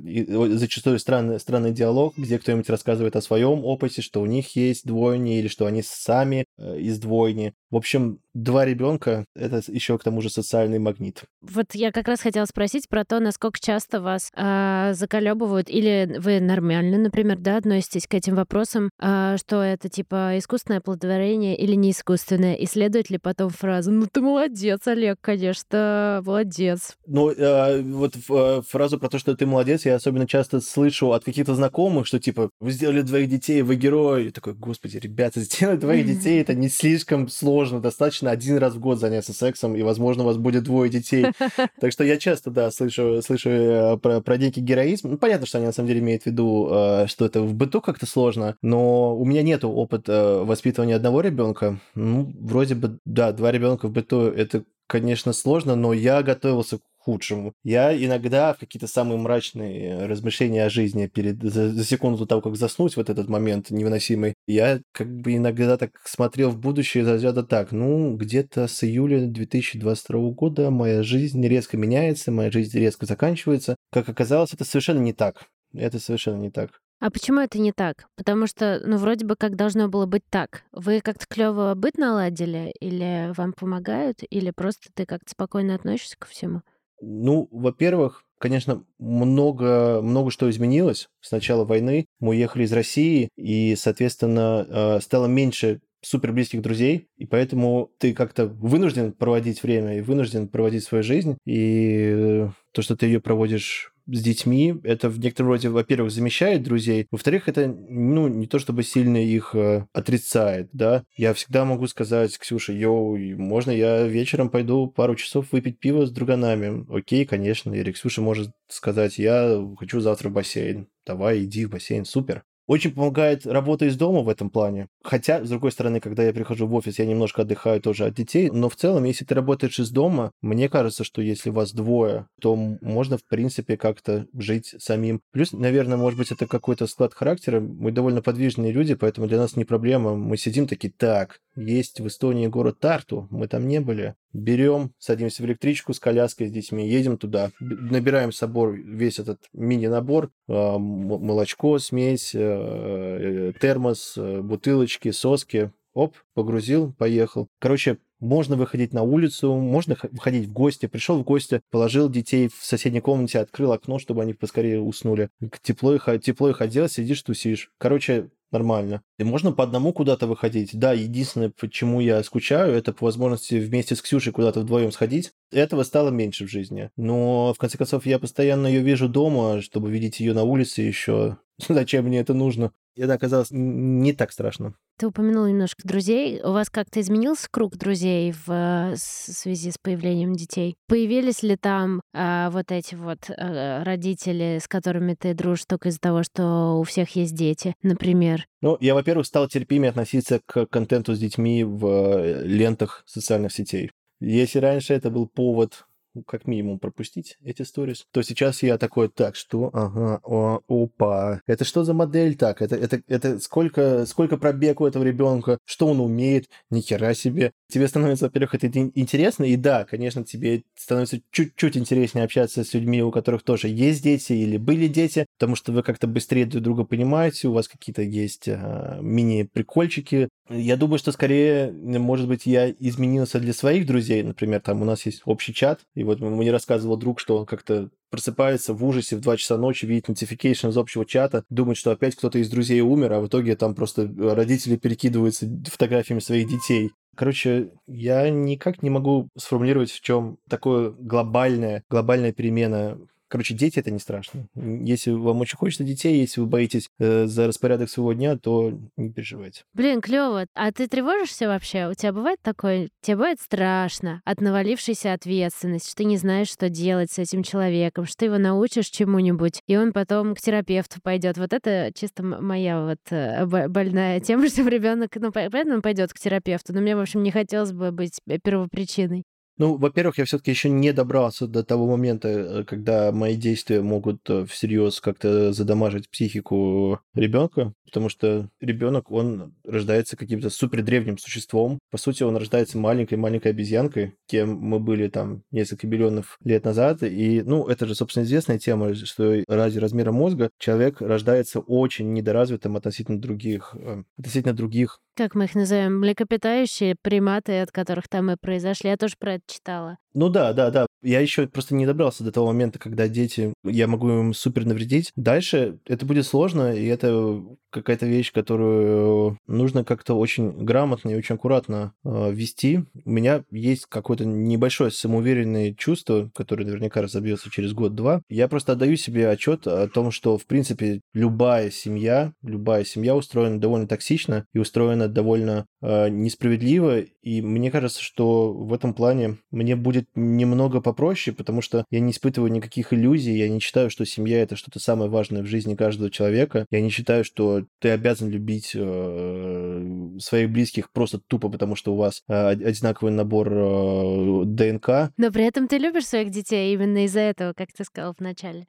зачастую 0.56 0.98
странный, 0.98 1.40
странный 1.40 1.72
диалог, 1.72 2.16
где 2.16 2.38
кто-нибудь 2.38 2.68
рассказывает 2.70 3.16
о 3.16 3.22
своем 3.22 3.64
опыте, 3.64 4.02
что 4.02 4.20
у 4.20 4.26
них 4.26 4.56
есть 4.56 4.86
двойни, 4.86 5.38
или 5.38 5.48
что 5.48 5.66
они 5.66 5.82
сами 5.82 6.46
э, 6.58 6.78
из 6.78 6.98
двойни. 6.98 7.54
В 7.70 7.76
общем, 7.76 8.20
два 8.34 8.64
ребенка— 8.64 9.24
это 9.34 9.62
еще 9.68 9.98
к 9.98 10.04
тому 10.04 10.20
же 10.20 10.30
социальный 10.30 10.78
магнит. 10.78 11.22
Вот 11.42 11.74
я 11.74 11.92
как 11.92 12.08
раз 12.08 12.20
хотела 12.20 12.46
спросить 12.46 12.88
про 12.88 13.04
то, 13.04 13.20
насколько 13.20 13.58
часто 13.60 14.00
вас 14.00 14.30
э, 14.34 14.92
заколебывают, 14.94 15.68
или 15.68 16.16
вы 16.18 16.40
нормально, 16.40 16.98
например, 16.98 17.38
да, 17.38 17.56
относитесь 17.56 18.06
к 18.06 18.14
этим 18.14 18.34
вопросам, 18.34 18.90
э, 19.00 19.36
что 19.38 19.62
это 19.62 19.88
типа 19.88 20.38
искусственное 20.38 20.78
оплодотворение 20.78 21.56
или 21.56 21.74
не 21.74 21.90
искусственное, 21.90 22.54
и 22.54 22.66
следует 22.66 23.10
ли 23.10 23.18
потом 23.18 23.50
фраза 23.50 23.90
«Ну 23.90 24.06
ты 24.10 24.20
молодец, 24.20 24.86
Олег, 24.86 25.18
конечно, 25.20 26.22
молодец». 26.24 26.94
Ну, 27.06 27.30
э, 27.30 27.82
вот 27.82 28.14
э, 28.16 28.62
фразу 28.68 28.98
про 28.98 29.08
то, 29.08 29.18
что 29.18 29.36
ты 29.36 29.46
молодец, 29.46 29.84
я 29.84 29.94
особенно 29.94 30.26
часто 30.26 30.60
слышу 30.60 31.12
от 31.12 31.24
каких-то 31.24 31.54
знакомых, 31.54 32.06
что 32.06 32.18
типа 32.18 32.50
«Вы 32.60 32.70
сделали 32.72 33.02
двоих 33.02 33.28
детей, 33.28 33.62
вы 33.62 33.76
герой». 33.76 34.26
И 34.26 34.30
такой, 34.30 34.54
господи, 34.54 34.98
ребята, 34.98 35.40
сделать 35.54 35.80
двоих 35.80 36.06
детей— 36.06 36.40
это 36.42 36.54
не 36.54 36.68
слишком 36.68 37.28
сложно, 37.28 37.80
достаточно 37.80 38.30
один 38.30 38.58
раз 38.58 38.74
в 38.74 38.80
год 38.80 38.98
заняться 38.98 39.32
сексом, 39.32 39.53
и 39.74 39.82
возможно, 39.82 40.22
у 40.22 40.26
вас 40.26 40.36
будет 40.36 40.64
двое 40.64 40.90
детей. 40.90 41.26
Так 41.80 41.92
что 41.92 42.04
я 42.04 42.16
часто, 42.16 42.50
да, 42.50 42.70
слышу, 42.70 43.20
слышу 43.22 43.50
э, 43.50 43.98
про, 43.98 44.20
про 44.20 44.36
дикий 44.38 44.60
героизм. 44.60 45.10
Ну, 45.10 45.18
понятно, 45.18 45.46
что 45.46 45.58
они 45.58 45.66
на 45.66 45.72
самом 45.72 45.88
деле 45.88 46.00
имеют 46.00 46.22
в 46.22 46.26
виду, 46.26 46.68
э, 46.70 47.06
что 47.06 47.26
это 47.26 47.42
в 47.42 47.54
быту 47.54 47.80
как-то 47.80 48.06
сложно, 48.06 48.56
но 48.62 49.16
у 49.16 49.24
меня 49.24 49.42
нет 49.42 49.64
опыта 49.64 50.12
э, 50.12 50.44
воспитывания 50.44 50.96
одного 50.96 51.20
ребенка. 51.20 51.78
Ну, 51.94 52.32
вроде 52.40 52.74
бы, 52.74 52.98
да, 53.04 53.32
два 53.32 53.52
ребенка 53.52 53.88
в 53.88 53.92
быту 53.92 54.22
это 54.22 54.64
конечно, 54.86 55.32
сложно, 55.32 55.76
но 55.76 55.92
я 55.92 56.22
готовился 56.22 56.78
худшему. 57.04 57.52
Я 57.62 57.94
иногда 57.94 58.54
в 58.54 58.58
какие-то 58.58 58.86
самые 58.86 59.18
мрачные 59.18 60.06
размышления 60.06 60.64
о 60.64 60.70
жизни 60.70 61.06
перед 61.06 61.42
за, 61.42 61.70
за 61.70 61.84
секунду 61.84 62.18
до 62.18 62.26
того, 62.26 62.40
как 62.40 62.56
заснуть, 62.56 62.96
вот 62.96 63.10
этот 63.10 63.28
момент 63.28 63.70
невыносимый, 63.70 64.34
я 64.46 64.80
как 64.92 65.14
бы 65.14 65.36
иногда 65.36 65.76
так 65.76 65.90
смотрел 66.04 66.50
в 66.50 66.58
будущее 66.58 67.04
за 67.04 67.12
разряда 67.12 67.42
так, 67.42 67.72
ну, 67.72 68.16
где-то 68.16 68.66
с 68.66 68.82
июля 68.84 69.26
2022 69.26 70.30
года 70.30 70.70
моя 70.70 71.02
жизнь 71.02 71.46
резко 71.46 71.76
меняется, 71.76 72.32
моя 72.32 72.50
жизнь 72.50 72.78
резко 72.78 73.06
заканчивается. 73.06 73.76
Как 73.92 74.08
оказалось, 74.08 74.54
это 74.54 74.64
совершенно 74.64 75.00
не 75.00 75.12
так. 75.12 75.46
Это 75.74 75.98
совершенно 75.98 76.36
не 76.36 76.50
так. 76.50 76.70
А 77.00 77.10
почему 77.10 77.40
это 77.40 77.58
не 77.58 77.72
так? 77.72 78.06
Потому 78.16 78.46
что, 78.46 78.80
ну, 78.84 78.96
вроде 78.96 79.26
бы 79.26 79.36
как 79.36 79.56
должно 79.56 79.88
было 79.88 80.06
быть 80.06 80.22
так. 80.30 80.62
Вы 80.72 81.00
как-то 81.00 81.26
клево 81.28 81.74
быт 81.74 81.98
наладили, 81.98 82.72
или 82.80 83.32
вам 83.36 83.52
помогают, 83.52 84.20
или 84.30 84.50
просто 84.50 84.88
ты 84.94 85.04
как-то 85.04 85.30
спокойно 85.30 85.74
относишься 85.74 86.16
ко 86.18 86.26
всему? 86.26 86.62
Ну, 87.00 87.48
во-первых, 87.50 88.24
конечно, 88.38 88.84
много, 88.98 90.00
много 90.02 90.30
что 90.30 90.50
изменилось 90.50 91.08
с 91.20 91.30
начала 91.30 91.64
войны. 91.64 92.06
Мы 92.20 92.30
уехали 92.30 92.64
из 92.64 92.72
России, 92.72 93.28
и, 93.36 93.74
соответственно, 93.76 94.66
э, 94.68 95.00
стало 95.00 95.26
меньше 95.26 95.80
супер 96.02 96.32
близких 96.32 96.60
друзей, 96.60 97.08
и 97.16 97.24
поэтому 97.26 97.90
ты 97.98 98.12
как-то 98.12 98.46
вынужден 98.46 99.12
проводить 99.12 99.62
время 99.62 99.96
и 99.96 100.02
вынужден 100.02 100.48
проводить 100.48 100.84
свою 100.84 101.02
жизнь, 101.02 101.38
и 101.46 102.46
то, 102.72 102.82
что 102.82 102.96
ты 102.96 103.06
ее 103.06 103.20
проводишь 103.20 103.93
с 104.06 104.22
детьми, 104.22 104.74
это 104.84 105.08
в 105.08 105.18
некотором 105.18 105.50
роде, 105.50 105.68
во-первых, 105.68 106.10
замещает 106.10 106.62
друзей, 106.62 107.06
во-вторых, 107.10 107.48
это, 107.48 107.68
ну, 107.68 108.28
не 108.28 108.46
то 108.46 108.58
чтобы 108.58 108.82
сильно 108.82 109.16
их 109.16 109.54
э, 109.54 109.86
отрицает, 109.92 110.68
да. 110.72 111.04
Я 111.16 111.34
всегда 111.34 111.64
могу 111.64 111.86
сказать, 111.86 112.38
Ксюша, 112.38 112.72
йоу, 112.72 113.16
можно 113.36 113.70
я 113.70 114.06
вечером 114.06 114.50
пойду 114.50 114.86
пару 114.88 115.14
часов 115.14 115.52
выпить 115.52 115.78
пиво 115.78 116.06
с 116.06 116.10
друганами? 116.10 116.84
Окей, 116.94 117.24
конечно. 117.24 117.72
Или 117.72 117.92
Ксюша 117.92 118.20
может 118.20 118.50
сказать, 118.68 119.18
я 119.18 119.60
хочу 119.78 120.00
завтра 120.00 120.28
в 120.28 120.32
бассейн. 120.32 120.88
Давай, 121.06 121.44
иди 121.44 121.66
в 121.66 121.70
бассейн, 121.70 122.04
супер. 122.04 122.44
Очень 122.66 122.92
помогает 122.92 123.46
работа 123.46 123.84
из 123.84 123.96
дома 123.96 124.20
в 124.20 124.28
этом 124.28 124.48
плане. 124.48 124.88
Хотя, 125.02 125.44
с 125.44 125.48
другой 125.50 125.70
стороны, 125.70 126.00
когда 126.00 126.22
я 126.22 126.32
прихожу 126.32 126.66
в 126.66 126.74
офис, 126.74 126.98
я 126.98 127.04
немножко 127.04 127.42
отдыхаю 127.42 127.80
тоже 127.80 128.06
от 128.06 128.14
детей. 128.14 128.50
Но 128.50 128.70
в 128.70 128.76
целом, 128.76 129.04
если 129.04 129.26
ты 129.26 129.34
работаешь 129.34 129.78
из 129.78 129.90
дома, 129.90 130.32
мне 130.40 130.70
кажется, 130.70 131.04
что 131.04 131.20
если 131.20 131.50
вас 131.50 131.72
двое, 131.72 132.26
то 132.40 132.56
можно, 132.56 133.18
в 133.18 133.24
принципе, 133.26 133.76
как-то 133.76 134.26
жить 134.32 134.74
самим. 134.78 135.20
Плюс, 135.30 135.52
наверное, 135.52 135.98
может 135.98 136.18
быть, 136.18 136.32
это 136.32 136.46
какой-то 136.46 136.86
склад 136.86 137.12
характера. 137.12 137.60
Мы 137.60 137.92
довольно 137.92 138.22
подвижные 138.22 138.72
люди, 138.72 138.94
поэтому 138.94 139.26
для 139.26 139.38
нас 139.38 139.56
не 139.56 139.66
проблема. 139.66 140.14
Мы 140.14 140.38
сидим 140.38 140.66
такие, 140.66 140.92
так, 140.92 141.40
есть 141.56 142.00
в 142.00 142.06
Эстонии 142.06 142.46
город 142.46 142.80
Тарту, 142.80 143.28
мы 143.30 143.46
там 143.46 143.68
не 143.68 143.80
были. 143.80 144.14
Берем, 144.34 144.92
садимся 144.98 145.42
в 145.42 145.46
электричку 145.46 145.94
с 145.94 146.00
коляской, 146.00 146.48
с 146.48 146.50
детьми, 146.50 146.88
едем 146.88 147.18
туда, 147.18 147.52
набираем 147.60 148.32
с 148.32 148.38
собой 148.38 148.82
весь 148.82 149.20
этот 149.20 149.38
мини-набор, 149.52 150.32
а, 150.48 150.76
молочко, 150.76 151.78
смесь, 151.78 152.34
э, 152.34 152.40
э, 152.40 153.52
термос, 153.60 154.14
э, 154.16 154.40
бутылочки, 154.42 155.12
соски, 155.12 155.70
оп, 155.94 156.16
погрузил, 156.34 156.92
поехал. 156.92 157.48
Короче, 157.58 157.98
можно 158.20 158.56
выходить 158.56 158.92
на 158.92 159.02
улицу, 159.02 159.54
можно 159.54 159.96
выходить 160.10 160.46
в 160.46 160.52
гости. 160.52 160.86
Пришел 160.86 161.18
в 161.18 161.24
гости, 161.24 161.60
положил 161.70 162.08
детей 162.08 162.48
в 162.48 162.64
соседней 162.64 163.00
комнате, 163.00 163.38
открыл 163.38 163.72
окно, 163.72 163.98
чтобы 163.98 164.22
они 164.22 164.34
поскорее 164.34 164.80
уснули. 164.80 165.30
Тепло 165.62 165.94
их, 165.94 166.08
тепло 166.22 166.50
их 166.50 166.60
одел, 166.60 166.88
сидишь, 166.88 167.22
тусишь. 167.22 167.70
Короче, 167.78 168.30
нормально. 168.50 169.02
И 169.18 169.24
можно 169.24 169.52
по 169.52 169.64
одному 169.64 169.92
куда-то 169.92 170.26
выходить. 170.26 170.70
Да, 170.72 170.92
единственное, 170.94 171.50
почему 171.50 172.00
я 172.00 172.22
скучаю, 172.22 172.72
это 172.72 172.92
по 172.92 173.04
возможности 173.04 173.56
вместе 173.56 173.94
с 173.94 174.00
Ксюшей 174.00 174.32
куда-то 174.32 174.60
вдвоем 174.60 174.92
сходить. 174.92 175.32
Этого 175.52 175.82
стало 175.82 176.10
меньше 176.10 176.46
в 176.46 176.50
жизни. 176.50 176.90
Но, 176.96 177.52
в 177.52 177.58
конце 177.58 177.76
концов, 177.76 178.06
я 178.06 178.18
постоянно 178.18 178.66
ее 178.66 178.80
вижу 178.80 179.08
дома, 179.08 179.60
чтобы 179.60 179.90
видеть 179.90 180.20
ее 180.20 180.32
на 180.32 180.44
улице 180.44 180.82
еще. 180.82 181.36
Зачем 181.68 182.06
мне 182.06 182.20
это 182.20 182.32
нужно? 182.32 182.72
Это 182.96 183.14
оказалось 183.14 183.48
не 183.50 184.12
так 184.12 184.32
страшно. 184.32 184.74
Ты 184.96 185.08
упомянул 185.08 185.46
немножко 185.46 185.82
друзей. 185.86 186.40
У 186.42 186.52
вас 186.52 186.70
как-то 186.70 187.00
изменился 187.00 187.48
круг 187.50 187.76
друзей 187.76 188.32
в 188.32 188.92
э, 188.92 188.94
связи 188.96 189.72
с 189.72 189.78
появлением 189.78 190.34
детей? 190.34 190.76
Появились 190.86 191.42
ли 191.42 191.56
там 191.56 192.00
а, 192.14 192.50
вот 192.50 192.70
эти 192.70 192.94
вот 192.94 193.28
а, 193.28 193.82
родители, 193.82 194.60
с 194.62 194.68
которыми 194.68 195.14
ты 195.14 195.34
дружишь 195.34 195.64
только 195.66 195.88
из-за 195.88 195.98
того, 195.98 196.22
что 196.22 196.78
у 196.78 196.84
всех 196.84 197.16
есть 197.16 197.34
дети, 197.34 197.74
например? 197.82 198.46
Ну, 198.60 198.76
я, 198.80 198.94
во-первых, 198.94 199.26
стал 199.26 199.48
терпимее 199.48 199.90
относиться 199.90 200.40
к 200.46 200.66
контенту 200.66 201.14
с 201.14 201.18
детьми 201.18 201.64
в 201.64 202.42
лентах 202.44 203.02
социальных 203.06 203.52
сетей. 203.52 203.90
Если 204.20 204.58
раньше 204.60 204.94
это 204.94 205.10
был 205.10 205.26
повод 205.26 205.86
как 206.26 206.46
минимум 206.46 206.78
пропустить 206.78 207.38
эти 207.44 207.62
сторис, 207.62 208.06
то 208.12 208.22
сейчас 208.22 208.62
я 208.62 208.78
такой, 208.78 209.08
так, 209.08 209.36
что, 209.36 209.70
ага, 209.72 210.20
о, 210.22 210.60
опа, 210.68 211.40
это 211.46 211.64
что 211.64 211.84
за 211.84 211.94
модель 211.94 212.36
так, 212.36 212.62
это, 212.62 212.76
это, 212.76 213.02
это 213.08 213.38
сколько, 213.40 214.06
сколько 214.06 214.36
пробег 214.36 214.80
у 214.80 214.86
этого 214.86 215.02
ребенка, 215.02 215.58
что 215.64 215.88
он 215.88 216.00
умеет, 216.00 216.48
ни 216.70 216.80
хера 216.80 217.14
себе, 217.14 217.52
тебе 217.74 217.88
становится, 217.88 218.26
во-первых, 218.26 218.54
это 218.54 218.68
интересно, 218.68 219.42
и 219.42 219.56
да, 219.56 219.84
конечно, 219.84 220.24
тебе 220.24 220.62
становится 220.76 221.20
чуть-чуть 221.32 221.76
интереснее 221.76 222.24
общаться 222.24 222.62
с 222.62 222.72
людьми, 222.72 223.02
у 223.02 223.10
которых 223.10 223.42
тоже 223.42 223.66
есть 223.68 224.00
дети 224.04 224.32
или 224.32 224.58
были 224.58 224.86
дети, 224.86 225.26
потому 225.40 225.56
что 225.56 225.72
вы 225.72 225.82
как-то 225.82 226.06
быстрее 226.06 226.46
друг 226.46 226.62
друга 226.62 226.84
понимаете, 226.84 227.48
у 227.48 227.52
вас 227.52 227.66
какие-то 227.66 228.02
есть 228.02 228.44
а, 228.46 229.00
мини-прикольчики. 229.00 230.28
Я 230.48 230.76
думаю, 230.76 231.00
что 231.00 231.10
скорее, 231.10 231.72
может 231.72 232.28
быть, 232.28 232.46
я 232.46 232.70
изменился 232.70 233.40
для 233.40 233.52
своих 233.52 233.86
друзей, 233.86 234.22
например, 234.22 234.60
там 234.60 234.80
у 234.80 234.84
нас 234.84 235.04
есть 235.04 235.22
общий 235.24 235.52
чат, 235.52 235.80
и 235.96 236.04
вот 236.04 236.20
мне 236.20 236.52
рассказывал 236.52 236.96
друг, 236.96 237.18
что 237.18 237.38
он 237.38 237.46
как-то 237.46 237.90
просыпается 238.10 238.72
в 238.72 238.84
ужасе 238.84 239.16
в 239.16 239.20
2 239.20 239.36
часа 239.36 239.58
ночи, 239.58 239.86
видит 239.86 240.08
notification 240.08 240.70
из 240.70 240.76
общего 240.76 241.04
чата, 241.04 241.42
думает, 241.50 241.76
что 241.76 241.90
опять 241.90 242.14
кто-то 242.14 242.38
из 242.38 242.48
друзей 242.48 242.80
умер, 242.82 243.12
а 243.14 243.20
в 243.20 243.26
итоге 243.26 243.56
там 243.56 243.74
просто 243.74 244.08
родители 244.16 244.76
перекидываются 244.76 245.50
фотографиями 245.66 246.20
своих 246.20 246.48
детей. 246.48 246.92
Короче, 247.16 247.70
я 247.86 248.28
никак 248.30 248.82
не 248.82 248.90
могу 248.90 249.28
сформулировать, 249.36 249.90
в 249.90 250.00
чем 250.00 250.38
такое 250.48 250.90
глобальная, 250.90 251.84
глобальная 251.88 252.32
перемена 252.32 252.98
Короче, 253.28 253.54
дети 253.54 253.78
это 253.78 253.90
не 253.90 253.98
страшно. 253.98 254.46
Если 254.54 255.10
вам 255.10 255.40
очень 255.40 255.56
хочется 255.56 255.84
детей, 255.84 256.20
если 256.20 256.40
вы 256.40 256.46
боитесь 256.46 256.88
э, 256.98 257.26
за 257.26 257.46
распорядок 257.46 257.90
своего 257.90 258.12
дня, 258.12 258.36
то 258.36 258.78
не 258.96 259.10
переживайте. 259.10 259.62
Блин, 259.72 260.00
клево. 260.00 260.46
А 260.54 260.72
ты 260.72 260.86
тревожишься 260.88 261.48
вообще? 261.48 261.88
У 261.88 261.94
тебя 261.94 262.12
бывает 262.12 262.38
такое? 262.42 262.90
Тебе 263.00 263.16
бывает 263.16 263.40
страшно 263.40 264.20
от 264.24 264.40
навалившейся 264.40 265.12
ответственности, 265.12 265.88
что 265.88 265.96
ты 265.96 266.04
не 266.04 266.16
знаешь, 266.16 266.48
что 266.48 266.68
делать 266.68 267.10
с 267.10 267.18
этим 267.18 267.42
человеком, 267.42 268.04
что 268.04 268.18
ты 268.18 268.24
его 268.26 268.38
научишь 268.38 268.86
чему-нибудь, 268.86 269.60
и 269.66 269.76
он 269.76 269.92
потом 269.92 270.34
к 270.34 270.40
терапевту 270.40 271.00
пойдет. 271.02 271.38
Вот 271.38 271.52
это 271.52 271.90
чисто 271.94 272.22
моя 272.22 272.84
вот 272.84 273.00
э, 273.10 273.46
больная 273.46 274.20
тема, 274.20 274.48
что 274.48 274.68
ребенок, 274.68 275.10
ну, 275.16 275.32
понятно, 275.32 275.74
он 275.74 275.82
пойдет 275.82 276.12
к 276.12 276.18
терапевту, 276.18 276.72
но 276.72 276.80
мне, 276.80 276.96
в 276.96 277.00
общем, 277.00 277.22
не 277.22 277.30
хотелось 277.30 277.72
бы 277.72 277.90
быть 277.90 278.20
первопричиной. 278.42 279.24
Ну, 279.56 279.76
во-первых, 279.76 280.18
я 280.18 280.24
все-таки 280.24 280.50
еще 280.50 280.68
не 280.68 280.92
добрался 280.92 281.46
до 281.46 281.62
того 281.62 281.86
момента, 281.86 282.28
э, 282.28 282.64
когда 282.64 283.12
мои 283.12 283.36
действия 283.36 283.82
могут 283.82 284.28
э, 284.28 284.46
всерьез 284.46 285.00
как-то 285.00 285.52
задамажить 285.52 286.10
психику 286.10 286.98
ребенка, 287.14 287.72
потому 287.84 288.08
что 288.08 288.50
ребенок, 288.60 289.12
он 289.12 289.54
рождается 289.64 290.16
каким-то 290.16 290.50
супер 290.50 290.82
древним 290.82 291.18
существом. 291.18 291.78
По 291.92 291.98
сути, 291.98 292.24
он 292.24 292.36
рождается 292.36 292.78
маленькой-маленькой 292.78 293.52
обезьянкой, 293.52 294.14
кем 294.26 294.56
мы 294.56 294.80
были 294.80 295.08
там 295.08 295.44
несколько 295.52 295.86
миллионов 295.86 296.36
лет 296.42 296.64
назад. 296.64 297.04
И, 297.04 297.42
ну, 297.42 297.68
это 297.68 297.86
же, 297.86 297.94
собственно, 297.94 298.24
известная 298.24 298.58
тема, 298.58 298.92
что 298.96 299.44
ради 299.46 299.78
размера 299.78 300.10
мозга 300.10 300.50
человек 300.58 301.00
рождается 301.00 301.60
очень 301.60 302.12
недоразвитым 302.12 302.76
относительно 302.76 303.20
других, 303.20 303.76
э, 303.78 304.02
относительно 304.18 304.54
других 304.54 305.00
как 305.14 305.34
мы 305.34 305.44
их 305.44 305.54
называем, 305.54 305.98
млекопитающие, 305.98 306.96
приматы, 307.00 307.60
от 307.60 307.70
которых 307.70 308.08
там 308.08 308.30
и 308.30 308.36
произошли. 308.36 308.90
Я 308.90 308.96
тоже 308.96 309.14
про 309.18 309.34
это 309.34 309.44
читала. 309.46 309.98
Ну 310.14 310.28
да, 310.28 310.52
да, 310.52 310.70
да. 310.70 310.86
Я 311.02 311.20
еще 311.20 311.46
просто 311.48 311.74
не 311.74 311.86
добрался 311.86 312.24
до 312.24 312.32
того 312.32 312.46
момента, 312.46 312.78
когда 312.78 313.08
дети, 313.08 313.52
я 313.64 313.88
могу 313.88 314.08
им 314.08 314.32
супер 314.32 314.64
навредить. 314.64 315.12
Дальше 315.16 315.78
это 315.86 316.06
будет 316.06 316.24
сложно, 316.24 316.72
и 316.72 316.86
это 316.86 317.42
какая-то 317.70 318.06
вещь, 318.06 318.32
которую 318.32 319.36
нужно 319.48 319.84
как-то 319.84 320.14
очень 320.14 320.64
грамотно 320.64 321.10
и 321.10 321.16
очень 321.16 321.34
аккуратно 321.34 321.92
э, 322.04 322.32
вести. 322.32 322.84
У 323.04 323.10
меня 323.10 323.42
есть 323.50 323.86
какое-то 323.86 324.24
небольшое 324.24 324.92
самоуверенное 324.92 325.74
чувство, 325.74 326.30
которое 326.34 326.64
наверняка 326.64 327.02
разобьется 327.02 327.50
через 327.50 327.72
год-два. 327.72 328.22
Я 328.28 328.46
просто 328.46 328.72
отдаю 328.72 328.96
себе 328.96 329.28
отчет 329.28 329.66
о 329.66 329.88
том, 329.88 330.12
что, 330.12 330.38
в 330.38 330.46
принципе, 330.46 331.00
любая 331.12 331.70
семья, 331.70 332.32
любая 332.42 332.84
семья 332.84 333.16
устроена 333.16 333.60
довольно 333.60 333.88
токсично 333.88 334.46
и 334.54 334.58
устроена 334.58 335.03
довольно 335.08 335.66
несправедливо. 335.84 337.00
И 337.22 337.42
мне 337.42 337.70
кажется, 337.70 338.02
что 338.02 338.52
в 338.52 338.72
этом 338.72 338.94
плане 338.94 339.38
мне 339.50 339.76
будет 339.76 340.08
немного 340.14 340.80
попроще, 340.80 341.34
потому 341.34 341.62
что 341.62 341.84
я 341.90 342.00
не 342.00 342.12
испытываю 342.12 342.52
никаких 342.52 342.92
иллюзий, 342.92 343.36
я 343.36 343.48
не 343.48 343.60
считаю, 343.60 343.90
что 343.90 344.04
семья 344.04 344.42
это 344.42 344.56
что-то 344.56 344.78
самое 344.78 345.10
важное 345.10 345.42
в 345.42 345.46
жизни 345.46 345.74
каждого 345.74 346.10
человека. 346.10 346.66
Я 346.70 346.80
не 346.80 346.90
считаю, 346.90 347.24
что 347.24 347.64
ты 347.80 347.90
обязан 347.90 348.28
любить 348.28 348.72
э, 348.74 350.18
своих 350.18 350.50
близких 350.50 350.90
просто 350.90 351.18
тупо, 351.18 351.48
потому 351.48 351.76
что 351.76 351.94
у 351.94 351.96
вас 351.96 352.22
э, 352.28 352.48
одинаковый 352.48 353.12
набор 353.12 353.48
э, 353.52 354.42
ДНК. 354.46 355.12
Но 355.16 355.30
при 355.32 355.44
этом 355.44 355.68
ты 355.68 355.78
любишь 355.78 356.06
своих 356.06 356.30
детей 356.30 356.74
именно 356.74 357.04
из-за 357.04 357.20
этого, 357.20 357.52
как 357.54 357.72
ты 357.72 357.84
сказал 357.84 358.14
вначале. 358.18 358.66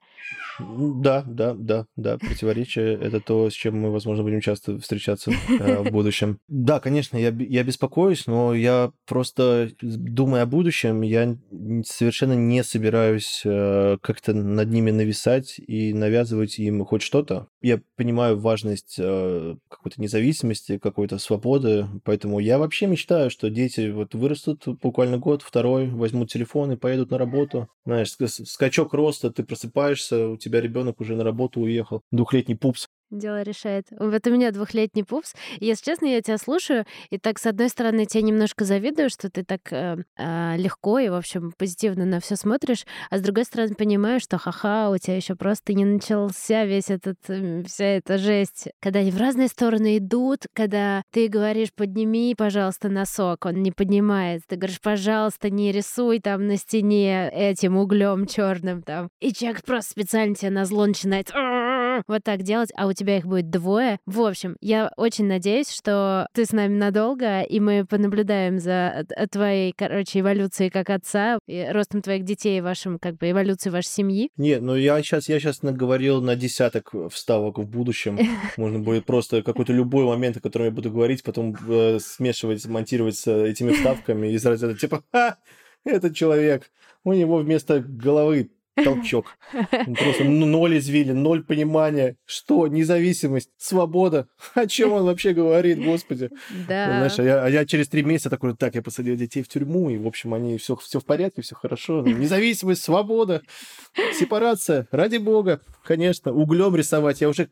Да, 0.58 1.22
да, 1.26 1.54
да, 1.54 1.86
да. 1.96 2.18
Противоречие— 2.18 2.94
это 3.00 3.20
то, 3.20 3.50
с 3.50 3.52
чем 3.52 3.80
мы, 3.80 3.90
возможно, 3.90 4.24
будем 4.24 4.40
часто 4.40 4.78
встречаться 4.78 5.30
э, 5.30 5.82
в 5.82 5.90
будущем. 5.90 6.38
Да, 6.48 6.80
конечно, 6.80 7.05
я, 7.12 7.28
я 7.28 7.62
беспокоюсь, 7.62 8.26
но 8.26 8.54
я 8.54 8.92
просто, 9.06 9.70
думая 9.80 10.42
о 10.42 10.46
будущем, 10.46 11.02
я 11.02 11.36
совершенно 11.84 12.34
не 12.34 12.64
собираюсь 12.64 13.42
э, 13.44 13.98
как-то 14.00 14.34
над 14.34 14.70
ними 14.70 14.90
нависать 14.90 15.58
и 15.58 15.92
навязывать 15.92 16.58
им 16.58 16.84
хоть 16.84 17.02
что-то. 17.02 17.48
Я 17.60 17.80
понимаю 17.96 18.38
важность 18.38 18.96
э, 18.98 19.56
какой-то 19.68 20.00
независимости, 20.00 20.78
какой-то 20.78 21.18
свободы. 21.18 21.86
Поэтому 22.04 22.38
я 22.38 22.58
вообще 22.58 22.86
мечтаю, 22.86 23.30
что 23.30 23.50
дети 23.50 23.90
вот 23.90 24.14
вырастут 24.14 24.64
буквально 24.82 25.18
год, 25.18 25.42
второй, 25.42 25.88
возьмут 25.88 26.30
телефон 26.30 26.72
и 26.72 26.76
поедут 26.76 27.10
на 27.10 27.18
работу. 27.18 27.68
Знаешь, 27.84 28.12
скачок 28.12 28.94
роста, 28.94 29.30
ты 29.30 29.44
просыпаешься, 29.44 30.28
у 30.28 30.36
тебя 30.36 30.60
ребенок 30.60 31.00
уже 31.00 31.16
на 31.16 31.24
работу 31.24 31.60
уехал, 31.60 32.02
двухлетний 32.10 32.56
пупс 32.56 32.86
дело 33.10 33.42
решает. 33.42 33.86
Вот 33.90 34.26
у 34.26 34.30
меня 34.30 34.50
двухлетний 34.50 35.04
пупс. 35.04 35.34
И, 35.58 35.66
если 35.66 35.84
честно, 35.84 36.06
я 36.06 36.20
тебя 36.20 36.38
слушаю, 36.38 36.84
и 37.10 37.18
так, 37.18 37.38
с 37.38 37.46
одной 37.46 37.68
стороны, 37.68 38.06
тебе 38.06 38.22
немножко 38.22 38.64
завидую, 38.64 39.10
что 39.10 39.30
ты 39.30 39.44
так 39.44 39.72
э, 39.72 39.96
э, 40.16 40.56
легко 40.56 40.98
и, 40.98 41.08
в 41.08 41.14
общем, 41.14 41.52
позитивно 41.56 42.04
на 42.04 42.20
все 42.20 42.36
смотришь, 42.36 42.84
а 43.10 43.18
с 43.18 43.20
другой 43.20 43.44
стороны, 43.44 43.74
понимаю, 43.74 44.20
что 44.20 44.38
ха-ха, 44.38 44.90
у 44.90 44.98
тебя 44.98 45.16
еще 45.16 45.36
просто 45.36 45.74
не 45.74 45.84
начался 45.84 46.64
весь 46.64 46.90
этот, 46.90 47.18
вся 47.66 47.84
эта 47.84 48.18
жесть. 48.18 48.68
Когда 48.80 49.00
они 49.00 49.10
в 49.10 49.20
разные 49.20 49.48
стороны 49.48 49.98
идут, 49.98 50.46
когда 50.52 51.02
ты 51.12 51.28
говоришь, 51.28 51.72
подними, 51.74 52.34
пожалуйста, 52.36 52.88
носок, 52.88 53.46
он 53.46 53.62
не 53.62 53.72
поднимает. 53.72 54.42
Ты 54.46 54.56
говоришь, 54.56 54.80
пожалуйста, 54.80 55.50
не 55.50 55.72
рисуй 55.72 56.20
там 56.20 56.46
на 56.46 56.56
стене 56.56 57.30
этим 57.32 57.76
углем 57.76 58.26
черным 58.26 58.82
там. 58.82 59.08
И 59.20 59.32
человек 59.32 59.64
просто 59.64 59.92
специально 59.92 60.34
тебе 60.34 60.50
на 60.50 60.64
зло 60.64 60.86
начинает 60.86 61.30
вот 62.06 62.22
так 62.24 62.42
делать, 62.42 62.70
а 62.76 62.86
у 62.86 62.92
тебя 62.92 63.18
их 63.18 63.26
будет 63.26 63.50
двое. 63.50 63.98
В 64.06 64.20
общем, 64.20 64.56
я 64.60 64.90
очень 64.96 65.26
надеюсь, 65.26 65.70
что 65.70 66.28
ты 66.32 66.44
с 66.44 66.52
нами 66.52 66.74
надолго, 66.76 67.42
и 67.42 67.60
мы 67.60 67.84
понаблюдаем 67.84 68.58
за 68.58 69.06
э, 69.08 69.26
твоей, 69.26 69.72
короче, 69.76 70.20
эволюцией 70.20 70.70
как 70.70 70.90
отца, 70.90 71.38
и 71.46 71.66
ростом 71.70 72.02
твоих 72.02 72.24
детей, 72.24 72.60
вашим, 72.60 72.98
как 72.98 73.16
бы, 73.16 73.30
эволюцией 73.30 73.72
вашей 73.72 73.88
семьи. 73.88 74.30
Нет, 74.36 74.62
ну 74.62 74.76
я 74.76 75.00
сейчас, 75.02 75.28
я 75.28 75.38
сейчас 75.38 75.62
наговорил 75.62 76.20
на 76.20 76.36
десяток 76.36 76.92
вставок 77.10 77.58
в 77.58 77.66
будущем. 77.66 78.18
Можно 78.56 78.78
будет 78.80 79.06
просто 79.06 79.42
какой-то 79.42 79.72
любой 79.72 80.04
момент, 80.04 80.36
о 80.36 80.40
котором 80.40 80.66
я 80.66 80.72
буду 80.72 80.90
говорить, 80.90 81.22
потом 81.22 81.56
э, 81.68 81.98
смешивать, 82.00 82.64
монтировать 82.66 83.16
с 83.16 83.30
этими 83.30 83.72
вставками 83.72 84.28
из 84.28 84.44
разряда 84.44 84.76
типа 84.76 85.02
«Ха! 85.12 85.38
Этот 85.84 86.16
человек, 86.16 86.70
у 87.04 87.12
него 87.12 87.38
вместо 87.38 87.80
головы 87.80 88.50
толчок. 88.82 89.36
Просто 89.70 90.24
ноль 90.24 90.78
извилин, 90.78 91.22
ноль 91.22 91.44
понимания. 91.44 92.16
Что? 92.24 92.66
Независимость, 92.66 93.50
свобода. 93.56 94.28
О 94.54 94.66
чем 94.66 94.92
он 94.92 95.04
вообще 95.04 95.32
говорит, 95.32 95.82
господи? 95.82 96.30
Да. 96.68 96.86
Знаешь, 96.86 97.18
а 97.18 97.22
я, 97.22 97.44
а 97.44 97.48
я 97.48 97.64
через 97.64 97.88
три 97.88 98.02
месяца 98.02 98.30
такой, 98.30 98.56
так, 98.56 98.74
я 98.74 98.82
посадил 98.82 99.16
детей 99.16 99.42
в 99.42 99.48
тюрьму, 99.48 99.90
и, 99.90 99.98
в 99.98 100.06
общем, 100.06 100.34
они 100.34 100.58
все, 100.58 100.76
все 100.76 101.00
в 101.00 101.04
порядке, 101.04 101.42
все 101.42 101.54
хорошо. 101.54 102.02
Независимость, 102.02 102.82
свобода, 102.82 103.42
сепарация, 104.18 104.86
ради 104.90 105.16
бога. 105.16 105.60
Конечно, 105.84 106.32
углем 106.32 106.74
рисовать. 106.76 107.20
Я 107.20 107.28
уже, 107.28 107.48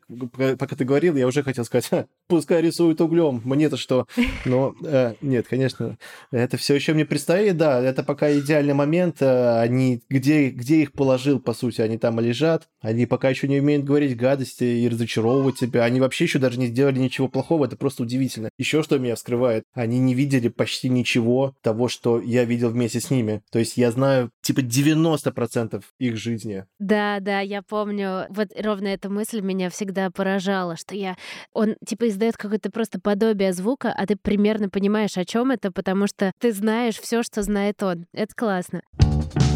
пока 0.58 0.76
ты 0.76 0.84
говорил, 0.84 1.16
я 1.16 1.26
уже 1.26 1.42
хотел 1.42 1.64
сказать, 1.64 2.06
пускай 2.26 2.60
рисуют 2.62 3.00
углем. 3.00 3.40
Мне-то 3.44 3.76
что? 3.76 4.06
Но 4.44 4.74
э, 4.84 5.14
нет, 5.20 5.46
конечно, 5.48 5.96
это 6.30 6.56
все 6.56 6.74
еще 6.74 6.94
мне 6.94 7.04
предстоит, 7.04 7.56
да. 7.56 7.80
Это 7.80 8.02
пока 8.02 8.32
идеальный 8.36 8.74
момент. 8.74 9.22
Э, 9.22 9.60
они 9.60 10.02
где, 10.08 10.50
где 10.50 10.82
их 10.82 10.92
положить? 10.92 11.13
Положил, 11.14 11.38
по 11.38 11.54
сути, 11.54 11.80
они 11.80 11.96
там 11.96 12.18
лежат, 12.18 12.68
они 12.80 13.06
пока 13.06 13.28
еще 13.28 13.46
не 13.46 13.60
умеют 13.60 13.84
говорить 13.84 14.16
гадости 14.16 14.64
и 14.64 14.88
разочаровывать 14.88 15.56
тебя, 15.56 15.84
они 15.84 16.00
вообще 16.00 16.24
еще 16.24 16.40
даже 16.40 16.58
не 16.58 16.66
сделали 16.66 16.98
ничего 16.98 17.28
плохого, 17.28 17.66
это 17.66 17.76
просто 17.76 18.02
удивительно. 18.02 18.48
Еще 18.58 18.82
что 18.82 18.98
меня 18.98 19.14
вскрывает, 19.14 19.62
они 19.74 20.00
не 20.00 20.12
видели 20.12 20.48
почти 20.48 20.88
ничего 20.88 21.54
того, 21.62 21.86
что 21.86 22.20
я 22.20 22.44
видел 22.44 22.70
вместе 22.70 22.98
с 22.98 23.10
ними. 23.10 23.42
То 23.52 23.60
есть 23.60 23.76
я 23.76 23.92
знаю, 23.92 24.30
типа, 24.42 24.58
90% 24.58 25.84
их 26.00 26.16
жизни. 26.16 26.64
Да, 26.80 27.20
да, 27.20 27.38
я 27.38 27.62
помню, 27.62 28.26
вот 28.30 28.48
ровно 28.60 28.88
эта 28.88 29.08
мысль 29.08 29.40
меня 29.40 29.70
всегда 29.70 30.10
поражала, 30.10 30.76
что 30.76 30.96
я, 30.96 31.16
он, 31.52 31.76
типа, 31.86 32.08
издает 32.08 32.36
какое-то 32.36 32.72
просто 32.72 32.98
подобие 33.00 33.52
звука, 33.52 33.94
а 33.96 34.04
ты 34.04 34.16
примерно 34.20 34.68
понимаешь, 34.68 35.16
о 35.16 35.24
чем 35.24 35.52
это, 35.52 35.70
потому 35.70 36.08
что 36.08 36.32
ты 36.40 36.52
знаешь 36.52 36.98
все, 36.98 37.22
что 37.22 37.42
знает 37.44 37.84
он. 37.84 38.06
Это 38.12 38.34
классно. 38.34 38.82
А, 38.98 39.53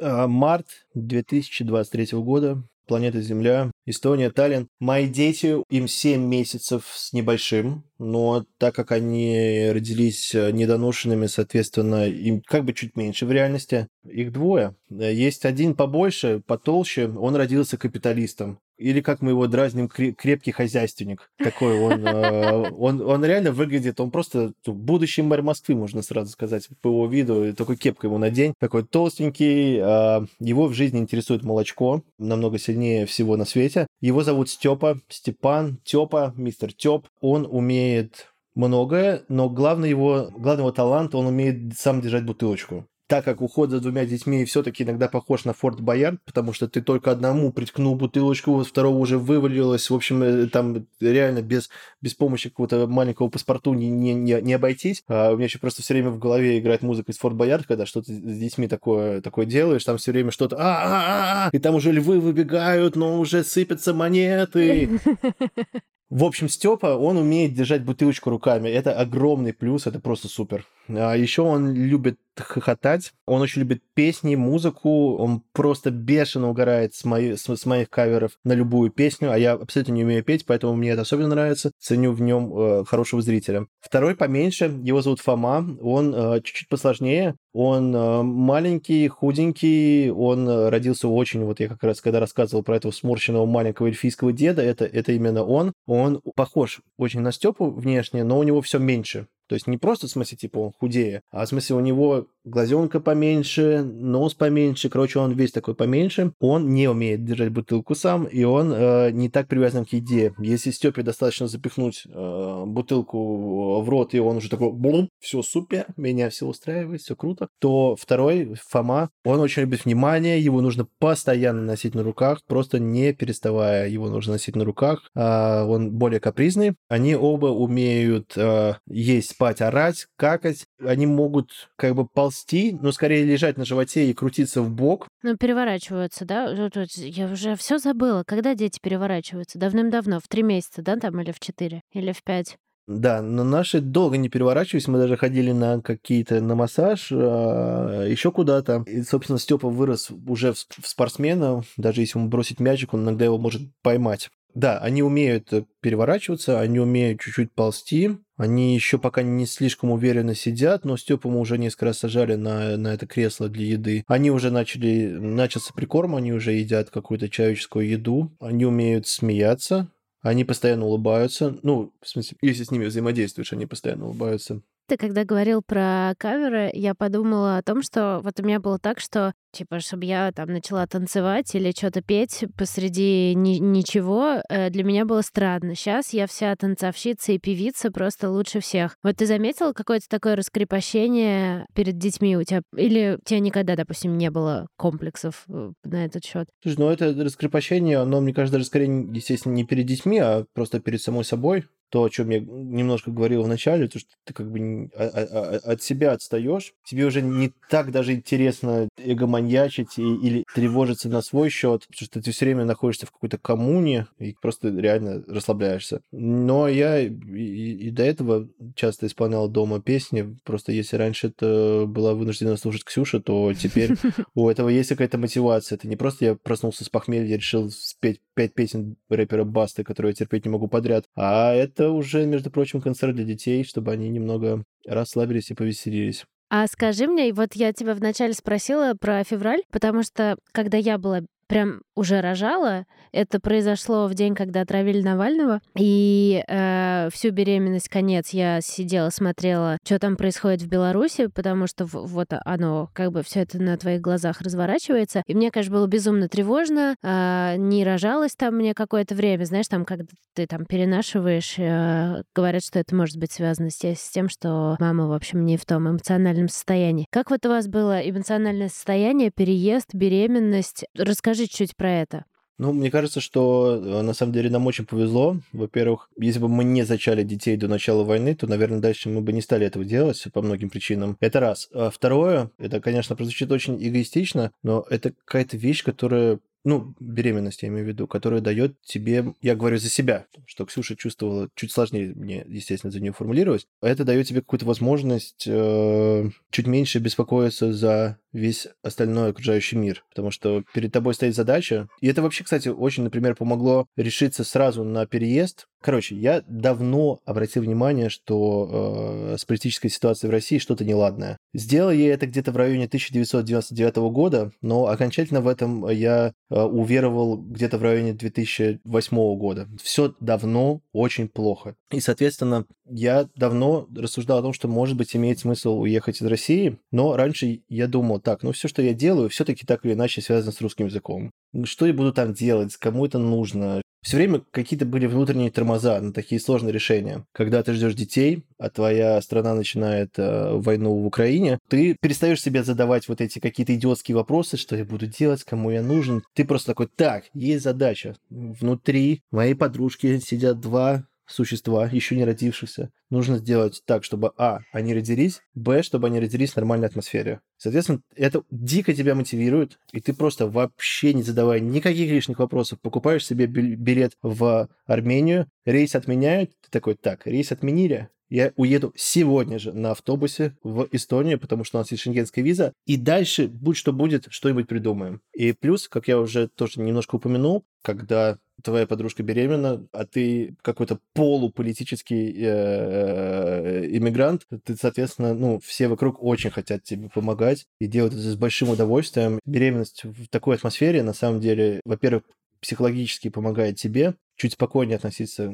март 0.00 0.66
2023 0.94 2.12
года. 2.18 2.62
Планета 2.86 3.22
Земля 3.22 3.70
Эстония, 3.86 4.30
Таллин. 4.30 4.68
Мои 4.80 5.08
дети, 5.08 5.56
им 5.70 5.88
7 5.88 6.20
месяцев 6.20 6.90
с 6.94 7.12
небольшим, 7.12 7.84
но 7.98 8.44
так 8.58 8.74
как 8.74 8.92
они 8.92 9.70
родились 9.72 10.34
э, 10.34 10.50
недоношенными, 10.50 11.26
соответственно, 11.26 12.08
им 12.08 12.42
как 12.46 12.64
бы 12.64 12.72
чуть 12.72 12.96
меньше 12.96 13.26
в 13.26 13.32
реальности. 13.32 13.88
Их 14.04 14.32
двое. 14.32 14.74
Есть 14.90 15.44
один 15.44 15.74
побольше, 15.74 16.42
потолще, 16.46 17.08
он 17.08 17.36
родился 17.36 17.76
капиталистом. 17.76 18.58
Или, 18.76 19.00
как 19.00 19.22
мы 19.22 19.30
его 19.30 19.46
дразним, 19.46 19.88
крепкий 19.88 20.50
хозяйственник. 20.50 21.30
Такой 21.38 21.78
он, 21.78 22.06
э, 22.06 22.70
он, 22.76 23.00
он 23.00 23.24
реально 23.24 23.52
выглядит, 23.52 24.00
он 24.00 24.10
просто 24.10 24.52
будущий 24.66 25.22
мэр 25.22 25.42
Москвы, 25.42 25.76
можно 25.76 26.02
сразу 26.02 26.32
сказать, 26.32 26.68
по 26.80 26.88
его 26.88 27.06
виду. 27.06 27.54
Такой 27.54 27.76
кепку 27.76 28.06
ему 28.06 28.18
надень. 28.18 28.54
Такой 28.58 28.84
толстенький. 28.84 29.78
Э, 29.78 30.26
его 30.40 30.66
в 30.66 30.74
жизни 30.74 30.98
интересует 30.98 31.44
молочко, 31.44 32.02
намного 32.18 32.58
сильнее 32.58 33.06
всего 33.06 33.36
на 33.36 33.44
свете. 33.44 33.73
Его 34.00 34.22
зовут 34.22 34.48
Степа, 34.50 35.00
Степан, 35.08 35.78
Тепа, 35.84 36.32
мистер 36.36 36.72
Теп. 36.72 37.06
Он 37.20 37.46
умеет 37.50 38.32
многое, 38.54 39.24
но 39.28 39.48
главный 39.48 39.90
его, 39.90 40.30
главный 40.36 40.62
его 40.62 40.72
талант, 40.72 41.14
он 41.14 41.26
умеет 41.26 41.76
сам 41.76 42.00
держать 42.00 42.24
бутылочку 42.24 42.86
так 43.06 43.24
как 43.24 43.42
уход 43.42 43.70
за 43.70 43.80
двумя 43.80 44.06
детьми 44.06 44.44
все-таки 44.44 44.82
иногда 44.82 45.08
похож 45.08 45.44
на 45.44 45.52
Форт 45.52 45.80
Боярд, 45.80 46.18
потому 46.24 46.52
что 46.52 46.68
ты 46.68 46.80
только 46.80 47.10
одному 47.10 47.52
приткнул 47.52 47.94
бутылочку, 47.96 48.52
вот 48.52 48.66
второго 48.66 48.96
уже 48.96 49.18
вывалилось, 49.18 49.90
в 49.90 49.94
общем, 49.94 50.22
э, 50.22 50.46
там 50.46 50.86
реально 51.00 51.42
без, 51.42 51.68
без 52.00 52.14
помощи 52.14 52.48
какого-то 52.48 52.86
маленького 52.86 53.28
паспорту 53.28 53.74
не, 53.74 53.90
не, 53.90 54.40
не, 54.40 54.52
обойтись. 54.54 55.02
А 55.08 55.32
у 55.32 55.36
меня 55.36 55.46
еще 55.46 55.58
просто 55.58 55.82
все 55.82 55.94
время 55.94 56.10
в 56.10 56.18
голове 56.18 56.58
играет 56.58 56.82
музыка 56.82 57.12
из 57.12 57.18
Форт 57.18 57.36
Боярд, 57.36 57.66
когда 57.66 57.84
что-то 57.84 58.12
с 58.12 58.38
детьми 58.38 58.68
такое, 58.68 59.20
такое 59.20 59.44
делаешь, 59.44 59.84
там 59.84 59.98
все 59.98 60.12
время 60.12 60.30
что-то 60.30 60.56
а 60.58 60.74
а 60.74 61.46
а 61.46 61.50
и 61.52 61.58
там 61.58 61.74
уже 61.74 61.92
львы 61.92 62.20
выбегают, 62.20 62.96
но 62.96 63.18
уже 63.18 63.44
сыпятся 63.44 63.92
монеты. 63.92 64.98
В 66.10 66.22
общем, 66.22 66.48
Степа, 66.48 66.96
он 66.96 67.16
умеет 67.16 67.54
держать 67.54 67.82
бутылочку 67.82 68.30
руками. 68.30 68.68
Это 68.68 68.92
огромный 68.92 69.52
плюс, 69.52 69.86
это 69.86 69.98
просто 69.98 70.28
супер. 70.28 70.64
А 70.88 71.14
еще 71.14 71.42
он 71.42 71.72
любит 71.72 72.18
хохотать, 72.36 73.12
он 73.26 73.42
очень 73.42 73.60
любит 73.60 73.82
песни, 73.94 74.34
музыку, 74.34 75.16
он 75.16 75.42
просто 75.52 75.90
бешено 75.90 76.50
угорает 76.50 76.94
с, 76.94 77.04
мои, 77.04 77.36
с, 77.36 77.48
с 77.48 77.66
моих 77.66 77.90
каверов 77.90 78.32
на 78.44 78.52
любую 78.54 78.90
песню, 78.90 79.30
а 79.30 79.38
я 79.38 79.52
абсолютно 79.52 79.92
не 79.92 80.04
умею 80.04 80.24
петь, 80.24 80.44
поэтому 80.44 80.74
мне 80.74 80.90
это 80.90 81.02
особенно 81.02 81.28
нравится, 81.28 81.70
ценю 81.78 82.12
в 82.12 82.20
нем 82.20 82.52
э, 82.56 82.84
хорошего 82.86 83.22
зрителя. 83.22 83.66
Второй 83.80 84.16
поменьше, 84.16 84.64
его 84.82 85.00
зовут 85.00 85.20
Фома, 85.20 85.76
он 85.80 86.14
э, 86.14 86.40
чуть-чуть 86.42 86.68
посложнее, 86.68 87.36
он 87.52 87.94
э, 87.94 88.22
маленький, 88.22 89.06
худенький, 89.08 90.10
он 90.10 90.48
родился 90.68 91.08
очень, 91.08 91.44
вот 91.44 91.60
я 91.60 91.68
как 91.68 91.82
раз 91.84 92.00
когда 92.00 92.20
рассказывал 92.20 92.64
про 92.64 92.76
этого 92.76 92.92
сморщенного 92.92 93.46
маленького 93.46 93.86
эльфийского 93.86 94.32
деда, 94.32 94.62
это, 94.62 94.84
это 94.84 95.12
именно 95.12 95.44
он, 95.44 95.72
он 95.86 96.20
похож 96.34 96.80
очень 96.98 97.20
на 97.20 97.32
Степу 97.32 97.70
внешне, 97.70 98.24
но 98.24 98.38
у 98.38 98.42
него 98.42 98.60
все 98.60 98.78
меньше. 98.78 99.28
То 99.46 99.54
есть 99.54 99.66
не 99.66 99.78
просто 99.78 100.06
в 100.06 100.10
смысле, 100.10 100.36
типа, 100.38 100.58
он 100.58 100.72
худее, 100.72 101.22
а 101.30 101.44
в 101.44 101.48
смысле 101.48 101.76
у 101.76 101.80
него 101.80 102.28
глазенка 102.44 103.00
поменьше, 103.00 103.82
нос 103.82 104.34
поменьше, 104.34 104.88
короче, 104.88 105.18
он 105.18 105.32
весь 105.32 105.52
такой 105.52 105.74
поменьше. 105.74 106.32
Он 106.40 106.70
не 106.70 106.88
умеет 106.88 107.24
держать 107.24 107.50
бутылку 107.50 107.94
сам, 107.94 108.24
и 108.24 108.44
он 108.44 108.72
э, 108.72 109.10
не 109.10 109.28
так 109.28 109.48
привязан 109.48 109.84
к 109.84 109.92
еде. 109.92 110.34
Если 110.38 110.70
Степе 110.70 111.02
достаточно 111.02 111.48
запихнуть 111.48 112.04
э, 112.06 112.64
бутылку 112.66 113.80
в 113.80 113.88
рот, 113.88 114.14
и 114.14 114.20
он 114.20 114.36
уже 114.36 114.50
такой, 114.50 114.72
блум, 114.72 115.08
все 115.20 115.42
супер, 115.42 115.86
меня 115.96 116.30
все 116.30 116.46
устраивает, 116.46 117.00
все 117.00 117.16
круто, 117.16 117.48
то 117.58 117.96
второй, 117.96 118.54
Фома, 118.68 119.10
он 119.24 119.40
очень 119.40 119.62
любит 119.62 119.84
внимание, 119.84 120.40
его 120.40 120.60
нужно 120.60 120.86
постоянно 120.98 121.62
носить 121.62 121.94
на 121.94 122.02
руках, 122.02 122.40
просто 122.46 122.78
не 122.78 123.12
переставая 123.12 123.88
его 123.88 124.08
нужно 124.08 124.34
носить 124.34 124.56
на 124.56 124.64
руках. 124.64 125.10
Э, 125.14 125.64
он 125.64 125.92
более 125.92 126.20
капризный. 126.20 126.74
Они 126.88 127.14
оба 127.14 127.46
умеют 127.46 128.36
э, 128.36 128.74
есть 128.86 129.30
спать, 129.30 129.60
орать, 129.60 130.06
какать. 130.16 130.66
Они 130.80 131.06
могут 131.06 131.50
как 131.76 131.94
бы 131.94 132.06
ползти, 132.06 132.33
но 132.80 132.92
скорее 132.92 133.24
лежать 133.24 133.56
на 133.56 133.64
животе 133.64 134.10
и 134.10 134.14
крутиться 134.14 134.62
в 134.62 134.70
бок. 134.70 135.08
Ну, 135.22 135.36
переворачиваются, 135.36 136.24
да? 136.24 136.48
Я 136.96 137.26
уже 137.26 137.56
все 137.56 137.78
забыла. 137.78 138.24
Когда 138.26 138.54
дети 138.54 138.78
переворачиваются? 138.82 139.58
Давным-давно, 139.58 140.20
в 140.20 140.28
три 140.28 140.42
месяца, 140.42 140.82
да, 140.82 140.96
там, 140.96 141.20
или 141.20 141.32
в 141.32 141.40
четыре, 141.40 141.82
или 141.92 142.12
в 142.12 142.22
пять? 142.22 142.56
Да, 142.86 143.22
но 143.22 143.44
наши 143.44 143.80
долго 143.80 144.18
не 144.18 144.28
переворачивались, 144.28 144.88
мы 144.88 144.98
даже 144.98 145.16
ходили 145.16 145.52
на 145.52 145.80
какие-то, 145.80 146.42
на 146.42 146.54
массаж, 146.54 147.08
а, 147.10 148.04
еще 148.06 148.30
куда-то. 148.30 148.84
И, 148.86 149.02
собственно, 149.02 149.38
Степа 149.38 149.70
вырос 149.70 150.10
уже 150.10 150.52
в 150.52 150.86
спортсмена, 150.86 151.62
даже 151.78 152.02
если 152.02 152.18
ему 152.18 152.28
бросить 152.28 152.60
мячик, 152.60 152.92
он 152.92 153.04
иногда 153.04 153.24
его 153.24 153.38
может 153.38 153.62
поймать. 153.82 154.28
Да, 154.54 154.78
они 154.78 155.02
умеют 155.02 155.52
э, 155.52 155.64
переворачиваться, 155.80 156.60
они 156.60 156.78
умеют 156.78 157.20
чуть-чуть 157.20 157.52
ползти, 157.52 158.16
они 158.36 158.74
еще 158.74 158.98
пока 158.98 159.22
не 159.22 159.46
слишком 159.46 159.90
уверенно 159.90 160.34
сидят, 160.36 160.84
но 160.84 160.96
Степу 160.96 161.28
мы 161.28 161.40
уже 161.40 161.58
несколько 161.58 161.86
раз 161.86 161.98
сажали 161.98 162.36
на, 162.36 162.76
на 162.76 162.94
это 162.94 163.06
кресло 163.06 163.48
для 163.48 163.66
еды. 163.66 164.04
Они 164.06 164.30
уже 164.30 164.52
начали, 164.52 165.08
начался 165.08 165.74
прикорм, 165.74 166.14
они 166.14 166.32
уже 166.32 166.52
едят 166.52 166.90
какую-то 166.90 167.28
человеческую 167.28 167.88
еду, 167.88 168.32
они 168.38 168.64
умеют 168.64 169.08
смеяться, 169.08 169.88
они 170.22 170.44
постоянно 170.44 170.86
улыбаются. 170.86 171.58
Ну, 171.62 171.92
в 172.00 172.08
смысле, 172.08 172.38
если 172.40 172.62
с 172.62 172.70
ними 172.70 172.86
взаимодействуешь, 172.86 173.52
они 173.52 173.66
постоянно 173.66 174.06
улыбаются. 174.06 174.62
Ты 174.86 174.98
когда 174.98 175.24
говорил 175.24 175.62
про 175.62 176.14
каверы, 176.18 176.70
я 176.74 176.94
подумала 176.94 177.56
о 177.56 177.62
том, 177.62 177.82
что 177.82 178.20
вот 178.22 178.38
у 178.38 178.42
меня 178.42 178.60
было 178.60 178.78
так, 178.78 179.00
что 179.00 179.32
типа, 179.52 179.80
чтобы 179.80 180.04
я 180.04 180.30
там 180.32 180.48
начала 180.52 180.86
танцевать 180.86 181.54
или 181.54 181.70
что-то 181.70 182.02
петь 182.02 182.44
посреди 182.56 183.34
ни- 183.34 183.58
ничего, 183.58 184.42
э, 184.48 184.68
для 184.68 184.84
меня 184.84 185.06
было 185.06 185.22
странно. 185.22 185.74
Сейчас 185.74 186.12
я 186.12 186.26
вся 186.26 186.54
танцовщица 186.56 187.32
и 187.32 187.38
певица 187.38 187.90
просто 187.90 188.30
лучше 188.30 188.60
всех. 188.60 188.96
Вот 189.02 189.16
ты 189.16 189.26
заметила 189.26 189.72
какое-то 189.72 190.06
такое 190.08 190.36
раскрепощение 190.36 191.66
перед 191.74 191.96
детьми 191.96 192.36
у 192.36 192.42
тебя? 192.42 192.62
Или 192.76 193.16
у 193.18 193.24
тебя 193.24 193.40
никогда, 193.40 193.76
допустим, 193.76 194.18
не 194.18 194.30
было 194.30 194.66
комплексов 194.76 195.44
э, 195.48 195.72
на 195.84 196.04
этот 196.04 196.24
счет? 196.24 196.48
Слушай, 196.62 196.76
ну 196.78 196.90
это 196.90 197.14
раскрепощение, 197.24 197.98
оно, 197.98 198.20
мне 198.20 198.34
кажется, 198.34 198.58
даже 198.58 198.66
скорее, 198.66 199.08
естественно, 199.14 199.54
не 199.54 199.64
перед 199.64 199.86
детьми, 199.86 200.18
а 200.18 200.44
просто 200.52 200.80
перед 200.80 201.00
самой 201.00 201.24
собой 201.24 201.64
то, 201.94 202.02
о 202.02 202.10
чем 202.10 202.28
я 202.30 202.40
немножко 202.40 203.12
говорил 203.12 203.44
в 203.44 203.48
начале, 203.48 203.86
то, 203.86 204.00
что 204.00 204.10
ты 204.24 204.34
как 204.34 204.50
бы 204.50 204.90
а, 204.96 205.04
а, 205.04 205.60
а, 205.64 205.72
от 205.74 205.80
себя 205.80 206.10
отстаешь, 206.10 206.74
тебе 206.84 207.04
уже 207.04 207.22
не 207.22 207.52
так 207.70 207.92
даже 207.92 208.14
интересно 208.14 208.88
эгоманьячить 208.98 209.96
и, 209.96 210.02
или 210.02 210.44
тревожиться 210.52 211.08
на 211.08 211.22
свой 211.22 211.50
счет, 211.50 211.86
потому 211.86 212.06
что 212.06 212.20
ты 212.20 212.32
все 212.32 212.46
время 212.46 212.64
находишься 212.64 213.06
в 213.06 213.12
какой-то 213.12 213.38
коммуне 213.38 214.08
и 214.18 214.34
просто 214.42 214.70
реально 214.70 215.22
расслабляешься. 215.28 216.00
Но 216.10 216.66
я 216.66 216.98
и, 216.98 217.10
и 217.10 217.90
до 217.92 218.02
этого 218.02 218.48
часто 218.74 219.06
исполнял 219.06 219.48
дома 219.48 219.80
песни, 219.80 220.36
просто 220.42 220.72
если 220.72 220.96
раньше 220.96 221.28
это 221.28 221.84
была 221.86 222.14
вынуждена 222.14 222.56
слушать 222.56 222.82
Ксюша, 222.82 223.20
то 223.20 223.54
теперь 223.54 223.92
у 224.34 224.48
этого 224.48 224.68
есть 224.68 224.88
какая-то 224.88 225.16
мотивация. 225.16 225.76
Это 225.76 225.86
не 225.86 225.94
просто 225.94 226.24
я 226.24 226.34
проснулся 226.34 226.82
с 226.82 226.88
похмелья, 226.88 227.36
решил 227.36 227.70
спеть 227.70 228.20
пять 228.34 228.52
песен 228.52 228.96
рэпера 229.08 229.44
Басты, 229.44 229.84
которые 229.84 230.10
я 230.10 230.14
терпеть 230.14 230.44
не 230.44 230.50
могу 230.50 230.66
подряд, 230.66 231.04
а 231.14 231.52
это 231.52 231.83
это 231.84 231.92
уже, 231.92 232.24
между 232.26 232.50
прочим, 232.50 232.80
концерт 232.80 233.14
для 233.14 233.24
детей, 233.24 233.64
чтобы 233.64 233.92
они 233.92 234.08
немного 234.08 234.64
расслабились 234.86 235.50
и 235.50 235.54
повеселились. 235.54 236.24
А 236.50 236.66
скажи 236.66 237.06
мне, 237.06 237.32
вот 237.32 237.54
я 237.54 237.72
тебя 237.72 237.94
вначале 237.94 238.32
спросила 238.32 238.94
про 238.94 239.24
февраль, 239.24 239.62
потому 239.70 240.02
что 240.02 240.36
когда 240.52 240.78
я 240.78 240.98
была 240.98 241.22
прям 241.54 241.82
уже 241.94 242.20
рожала. 242.20 242.84
Это 243.12 243.38
произошло 243.38 244.08
в 244.08 244.14
день, 244.14 244.34
когда 244.34 244.62
отравили 244.62 245.00
Навального. 245.02 245.60
И 245.78 246.42
э, 246.48 247.08
всю 247.12 247.30
беременность, 247.30 247.88
конец, 247.88 248.30
я 248.30 248.60
сидела, 248.60 249.10
смотрела, 249.10 249.78
что 249.84 250.00
там 250.00 250.16
происходит 250.16 250.62
в 250.62 250.68
Беларуси, 250.68 251.28
потому 251.28 251.68
что 251.68 251.84
вот 251.84 252.26
оно, 252.44 252.90
как 252.92 253.12
бы 253.12 253.22
все 253.22 253.42
это 253.42 253.62
на 253.62 253.76
твоих 253.76 254.00
глазах 254.00 254.40
разворачивается. 254.40 255.22
И 255.28 255.34
мне, 255.36 255.52
конечно, 255.52 255.76
было 255.76 255.86
безумно 255.86 256.28
тревожно. 256.28 256.96
Э, 257.04 257.54
не 257.56 257.84
рожалась 257.84 258.34
там 258.34 258.56
мне 258.56 258.74
какое-то 258.74 259.14
время. 259.14 259.44
Знаешь, 259.44 259.68
там, 259.68 259.84
когда 259.84 260.06
ты 260.34 260.48
там 260.48 260.64
перенашиваешь, 260.64 261.54
э, 261.56 262.24
говорят, 262.34 262.64
что 262.64 262.80
это 262.80 262.96
может 262.96 263.16
быть 263.16 263.30
связано 263.30 263.70
с, 263.70 264.10
тем, 264.10 264.28
что 264.28 264.74
мама, 264.80 265.06
в 265.06 265.12
общем, 265.12 265.44
не 265.44 265.56
в 265.56 265.64
том 265.64 265.88
эмоциональном 265.88 266.48
состоянии. 266.48 267.06
Как 267.10 267.30
вот 267.30 267.46
у 267.46 267.48
вас 267.48 267.68
было 267.68 268.00
эмоциональное 268.00 268.70
состояние, 268.70 269.30
переезд, 269.30 269.94
беременность? 269.94 270.84
Расскажи 270.98 271.43
чуть-чуть 271.44 271.76
про 271.76 271.90
это. 271.90 272.24
Ну, 272.56 272.72
мне 272.72 272.90
кажется, 272.90 273.20
что 273.20 273.80
э, 273.82 274.02
на 274.02 274.14
самом 274.14 274.32
деле 274.32 274.48
нам 274.48 274.66
очень 274.66 274.86
повезло. 274.86 275.38
Во-первых, 275.52 276.08
если 276.16 276.38
бы 276.38 276.48
мы 276.48 276.62
не 276.62 276.84
зачали 276.84 277.24
детей 277.24 277.56
до 277.56 277.66
начала 277.66 278.04
войны, 278.04 278.34
то, 278.36 278.46
наверное, 278.46 278.78
дальше 278.78 279.08
мы 279.08 279.22
бы 279.22 279.32
не 279.32 279.40
стали 279.40 279.66
этого 279.66 279.84
делать 279.84 280.24
по 280.32 280.40
многим 280.40 280.70
причинам. 280.70 281.16
Это 281.20 281.40
раз. 281.40 281.68
А 281.72 281.90
второе, 281.90 282.50
это, 282.58 282.80
конечно, 282.80 283.16
прозвучит 283.16 283.50
очень 283.50 283.76
эгоистично, 283.84 284.52
но 284.62 284.86
это 284.88 285.12
какая-то 285.24 285.56
вещь, 285.56 285.82
которая 285.82 286.38
ну, 286.64 286.94
беременность 286.98 287.62
я 287.62 287.68
имею 287.68 287.84
в 287.84 287.88
виду, 287.88 288.06
которая 288.06 288.40
дает 288.40 288.80
тебе, 288.82 289.34
я 289.42 289.54
говорю 289.54 289.76
за 289.76 289.90
себя, 289.90 290.26
что 290.46 290.64
Ксюша 290.64 290.96
чувствовала, 290.96 291.50
чуть 291.54 291.72
сложнее 291.72 292.14
мне, 292.14 292.44
естественно, 292.48 292.90
за 292.90 293.00
нее 293.00 293.12
формулировать, 293.12 293.66
это 293.82 294.04
дает 294.04 294.26
тебе 294.26 294.40
какую-то 294.40 294.64
возможность 294.64 295.44
э, 295.46 296.30
чуть 296.50 296.66
меньше 296.66 297.00
беспокоиться 297.00 297.72
за 297.72 298.18
весь 298.34 298.68
остальной 298.82 299.30
окружающий 299.30 299.76
мир. 299.76 300.04
Потому 300.10 300.30
что 300.30 300.62
перед 300.74 300.92
тобой 300.92 301.14
стоит 301.14 301.34
задача. 301.34 301.88
И 302.00 302.08
это 302.08 302.20
вообще, 302.20 302.44
кстати, 302.44 302.68
очень, 302.68 303.04
например, 303.04 303.34
помогло 303.34 303.86
решиться 303.96 304.44
сразу 304.44 304.84
на 304.84 305.06
переезд. 305.06 305.66
Короче, 305.84 306.16
я 306.16 306.42
давно 306.48 307.20
обратил 307.26 307.62
внимание, 307.62 308.08
что 308.08 309.34
э, 309.34 309.36
с 309.38 309.44
политической 309.44 309.88
ситуацией 309.88 310.30
в 310.30 310.32
России 310.32 310.56
что-то 310.56 310.82
неладное. 310.82 311.36
Сделал 311.52 311.90
я 311.90 312.14
это 312.14 312.26
где-то 312.26 312.52
в 312.52 312.56
районе 312.56 312.86
1999 312.86 313.96
года, 314.10 314.50
но 314.62 314.86
окончательно 314.86 315.42
в 315.42 315.48
этом 315.48 315.86
я 315.90 316.32
э, 316.48 316.58
уверовал 316.58 317.36
где-то 317.36 317.76
в 317.76 317.82
районе 317.82 318.14
2008 318.14 319.16
года. 319.36 319.68
Все 319.82 320.14
давно 320.20 320.80
очень 320.94 321.28
плохо. 321.28 321.76
И, 321.90 322.00
соответственно, 322.00 322.64
я 322.86 323.28
давно 323.36 323.86
рассуждал 323.94 324.38
о 324.38 324.42
том, 324.42 324.54
что, 324.54 324.68
может 324.68 324.96
быть, 324.96 325.14
имеет 325.14 325.38
смысл 325.38 325.80
уехать 325.80 326.22
из 326.22 326.26
России, 326.26 326.78
но 326.92 327.14
раньше 327.14 327.60
я 327.68 327.88
думал, 327.88 328.20
так, 328.24 328.42
ну 328.42 328.52
все, 328.52 328.66
что 328.66 328.82
я 328.82 328.94
делаю, 328.94 329.28
все-таки 329.28 329.64
так 329.64 329.84
или 329.84 329.92
иначе 329.92 330.20
связано 330.20 330.52
с 330.52 330.60
русским 330.60 330.86
языком. 330.86 331.30
Что 331.64 331.86
я 331.86 331.92
буду 331.92 332.12
там 332.12 332.32
делать, 332.32 332.76
кому 332.76 333.06
это 333.06 333.18
нужно, 333.18 333.82
все 334.04 334.18
время 334.18 334.42
какие-то 334.50 334.84
были 334.84 335.06
внутренние 335.06 335.50
тормоза 335.50 335.98
на 335.98 336.12
такие 336.12 336.38
сложные 336.38 336.74
решения. 336.74 337.24
Когда 337.32 337.62
ты 337.62 337.72
ждешь 337.72 337.94
детей, 337.94 338.44
а 338.58 338.68
твоя 338.68 339.18
страна 339.22 339.54
начинает 339.54 340.18
э, 340.18 340.50
войну 340.52 340.94
в 340.94 341.06
Украине, 341.06 341.58
ты 341.68 341.96
перестаешь 341.98 342.42
себе 342.42 342.62
задавать 342.62 343.08
вот 343.08 343.22
эти 343.22 343.38
какие-то 343.38 343.74
идиотские 343.74 344.14
вопросы, 344.14 344.58
что 344.58 344.76
я 344.76 344.84
буду 344.84 345.06
делать, 345.06 345.42
кому 345.44 345.70
я 345.70 345.82
нужен. 345.82 346.22
Ты 346.34 346.44
просто 346.44 346.72
такой, 346.72 346.88
так, 346.94 347.24
есть 347.32 347.64
задача. 347.64 348.14
Внутри 348.28 349.22
моей 349.30 349.54
подружки 349.54 350.18
сидят 350.18 350.60
два 350.60 351.04
существа, 351.26 351.88
еще 351.90 352.16
не 352.16 352.24
родившихся. 352.24 352.90
Нужно 353.10 353.38
сделать 353.38 353.82
так, 353.86 354.04
чтобы 354.04 354.32
А, 354.36 354.60
они 354.72 354.94
родились, 354.94 355.40
Б, 355.54 355.82
чтобы 355.82 356.08
они 356.08 356.20
родились 356.20 356.52
в 356.52 356.56
нормальной 356.56 356.88
атмосфере. 356.88 357.40
Соответственно, 357.56 358.00
это 358.14 358.42
дико 358.50 358.92
тебя 358.92 359.14
мотивирует, 359.14 359.78
и 359.92 360.00
ты 360.00 360.12
просто 360.12 360.46
вообще 360.46 361.14
не 361.14 361.22
задавая 361.22 361.60
никаких 361.60 362.10
лишних 362.10 362.38
вопросов, 362.38 362.80
покупаешь 362.80 363.26
себе 363.26 363.46
билет 363.46 364.12
в 364.22 364.68
Армению, 364.86 365.48
рейс 365.64 365.94
отменяют, 365.94 366.50
ты 366.62 366.70
такой, 366.70 366.94
так, 366.94 367.26
рейс 367.26 367.52
отменили, 367.52 368.08
я 368.34 368.52
уеду 368.56 368.92
сегодня 368.96 369.58
же 369.58 369.72
на 369.72 369.92
автобусе 369.92 370.56
в 370.62 370.88
Эстонию, 370.92 371.38
потому 371.38 371.62
что 371.62 371.78
у 371.78 371.80
нас 371.80 371.90
есть 371.90 372.02
шенгенская 372.02 372.42
виза, 372.42 372.72
и 372.84 372.96
дальше, 372.96 373.46
будь 373.46 373.76
что 373.76 373.92
будет, 373.92 374.26
что-нибудь 374.30 374.66
придумаем. 374.66 375.20
И 375.34 375.52
плюс, 375.52 375.88
как 375.88 376.08
я 376.08 376.18
уже 376.18 376.48
тоже 376.48 376.80
немножко 376.80 377.16
упомянул, 377.16 377.64
когда 377.82 378.38
твоя 378.64 378.86
подружка 378.86 379.22
беременна, 379.22 379.86
а 379.92 380.04
ты 380.04 380.56
какой-то 380.62 380.98
полуполитический 381.12 382.30
э, 382.30 382.42
э, 382.42 383.86
иммигрант, 383.96 384.46
ты, 384.64 384.76
соответственно, 384.76 385.34
ну, 385.34 385.60
все 385.60 385.88
вокруг 385.88 386.22
очень 386.22 386.50
хотят 386.50 386.82
тебе 386.82 387.08
помогать 387.08 387.66
и 387.78 387.86
делают 387.86 388.14
это 388.14 388.22
с 388.22 388.36
большим 388.36 388.70
удовольствием. 388.70 389.38
Беременность 389.44 390.04
в 390.04 390.28
такой 390.28 390.56
атмосфере, 390.56 391.02
на 391.02 391.12
самом 391.12 391.40
деле, 391.40 391.80
во-первых, 391.84 392.24
психологически 392.64 393.28
помогает 393.28 393.76
тебе, 393.76 394.14
чуть 394.36 394.54
спокойнее 394.54 394.96
относиться 394.96 395.46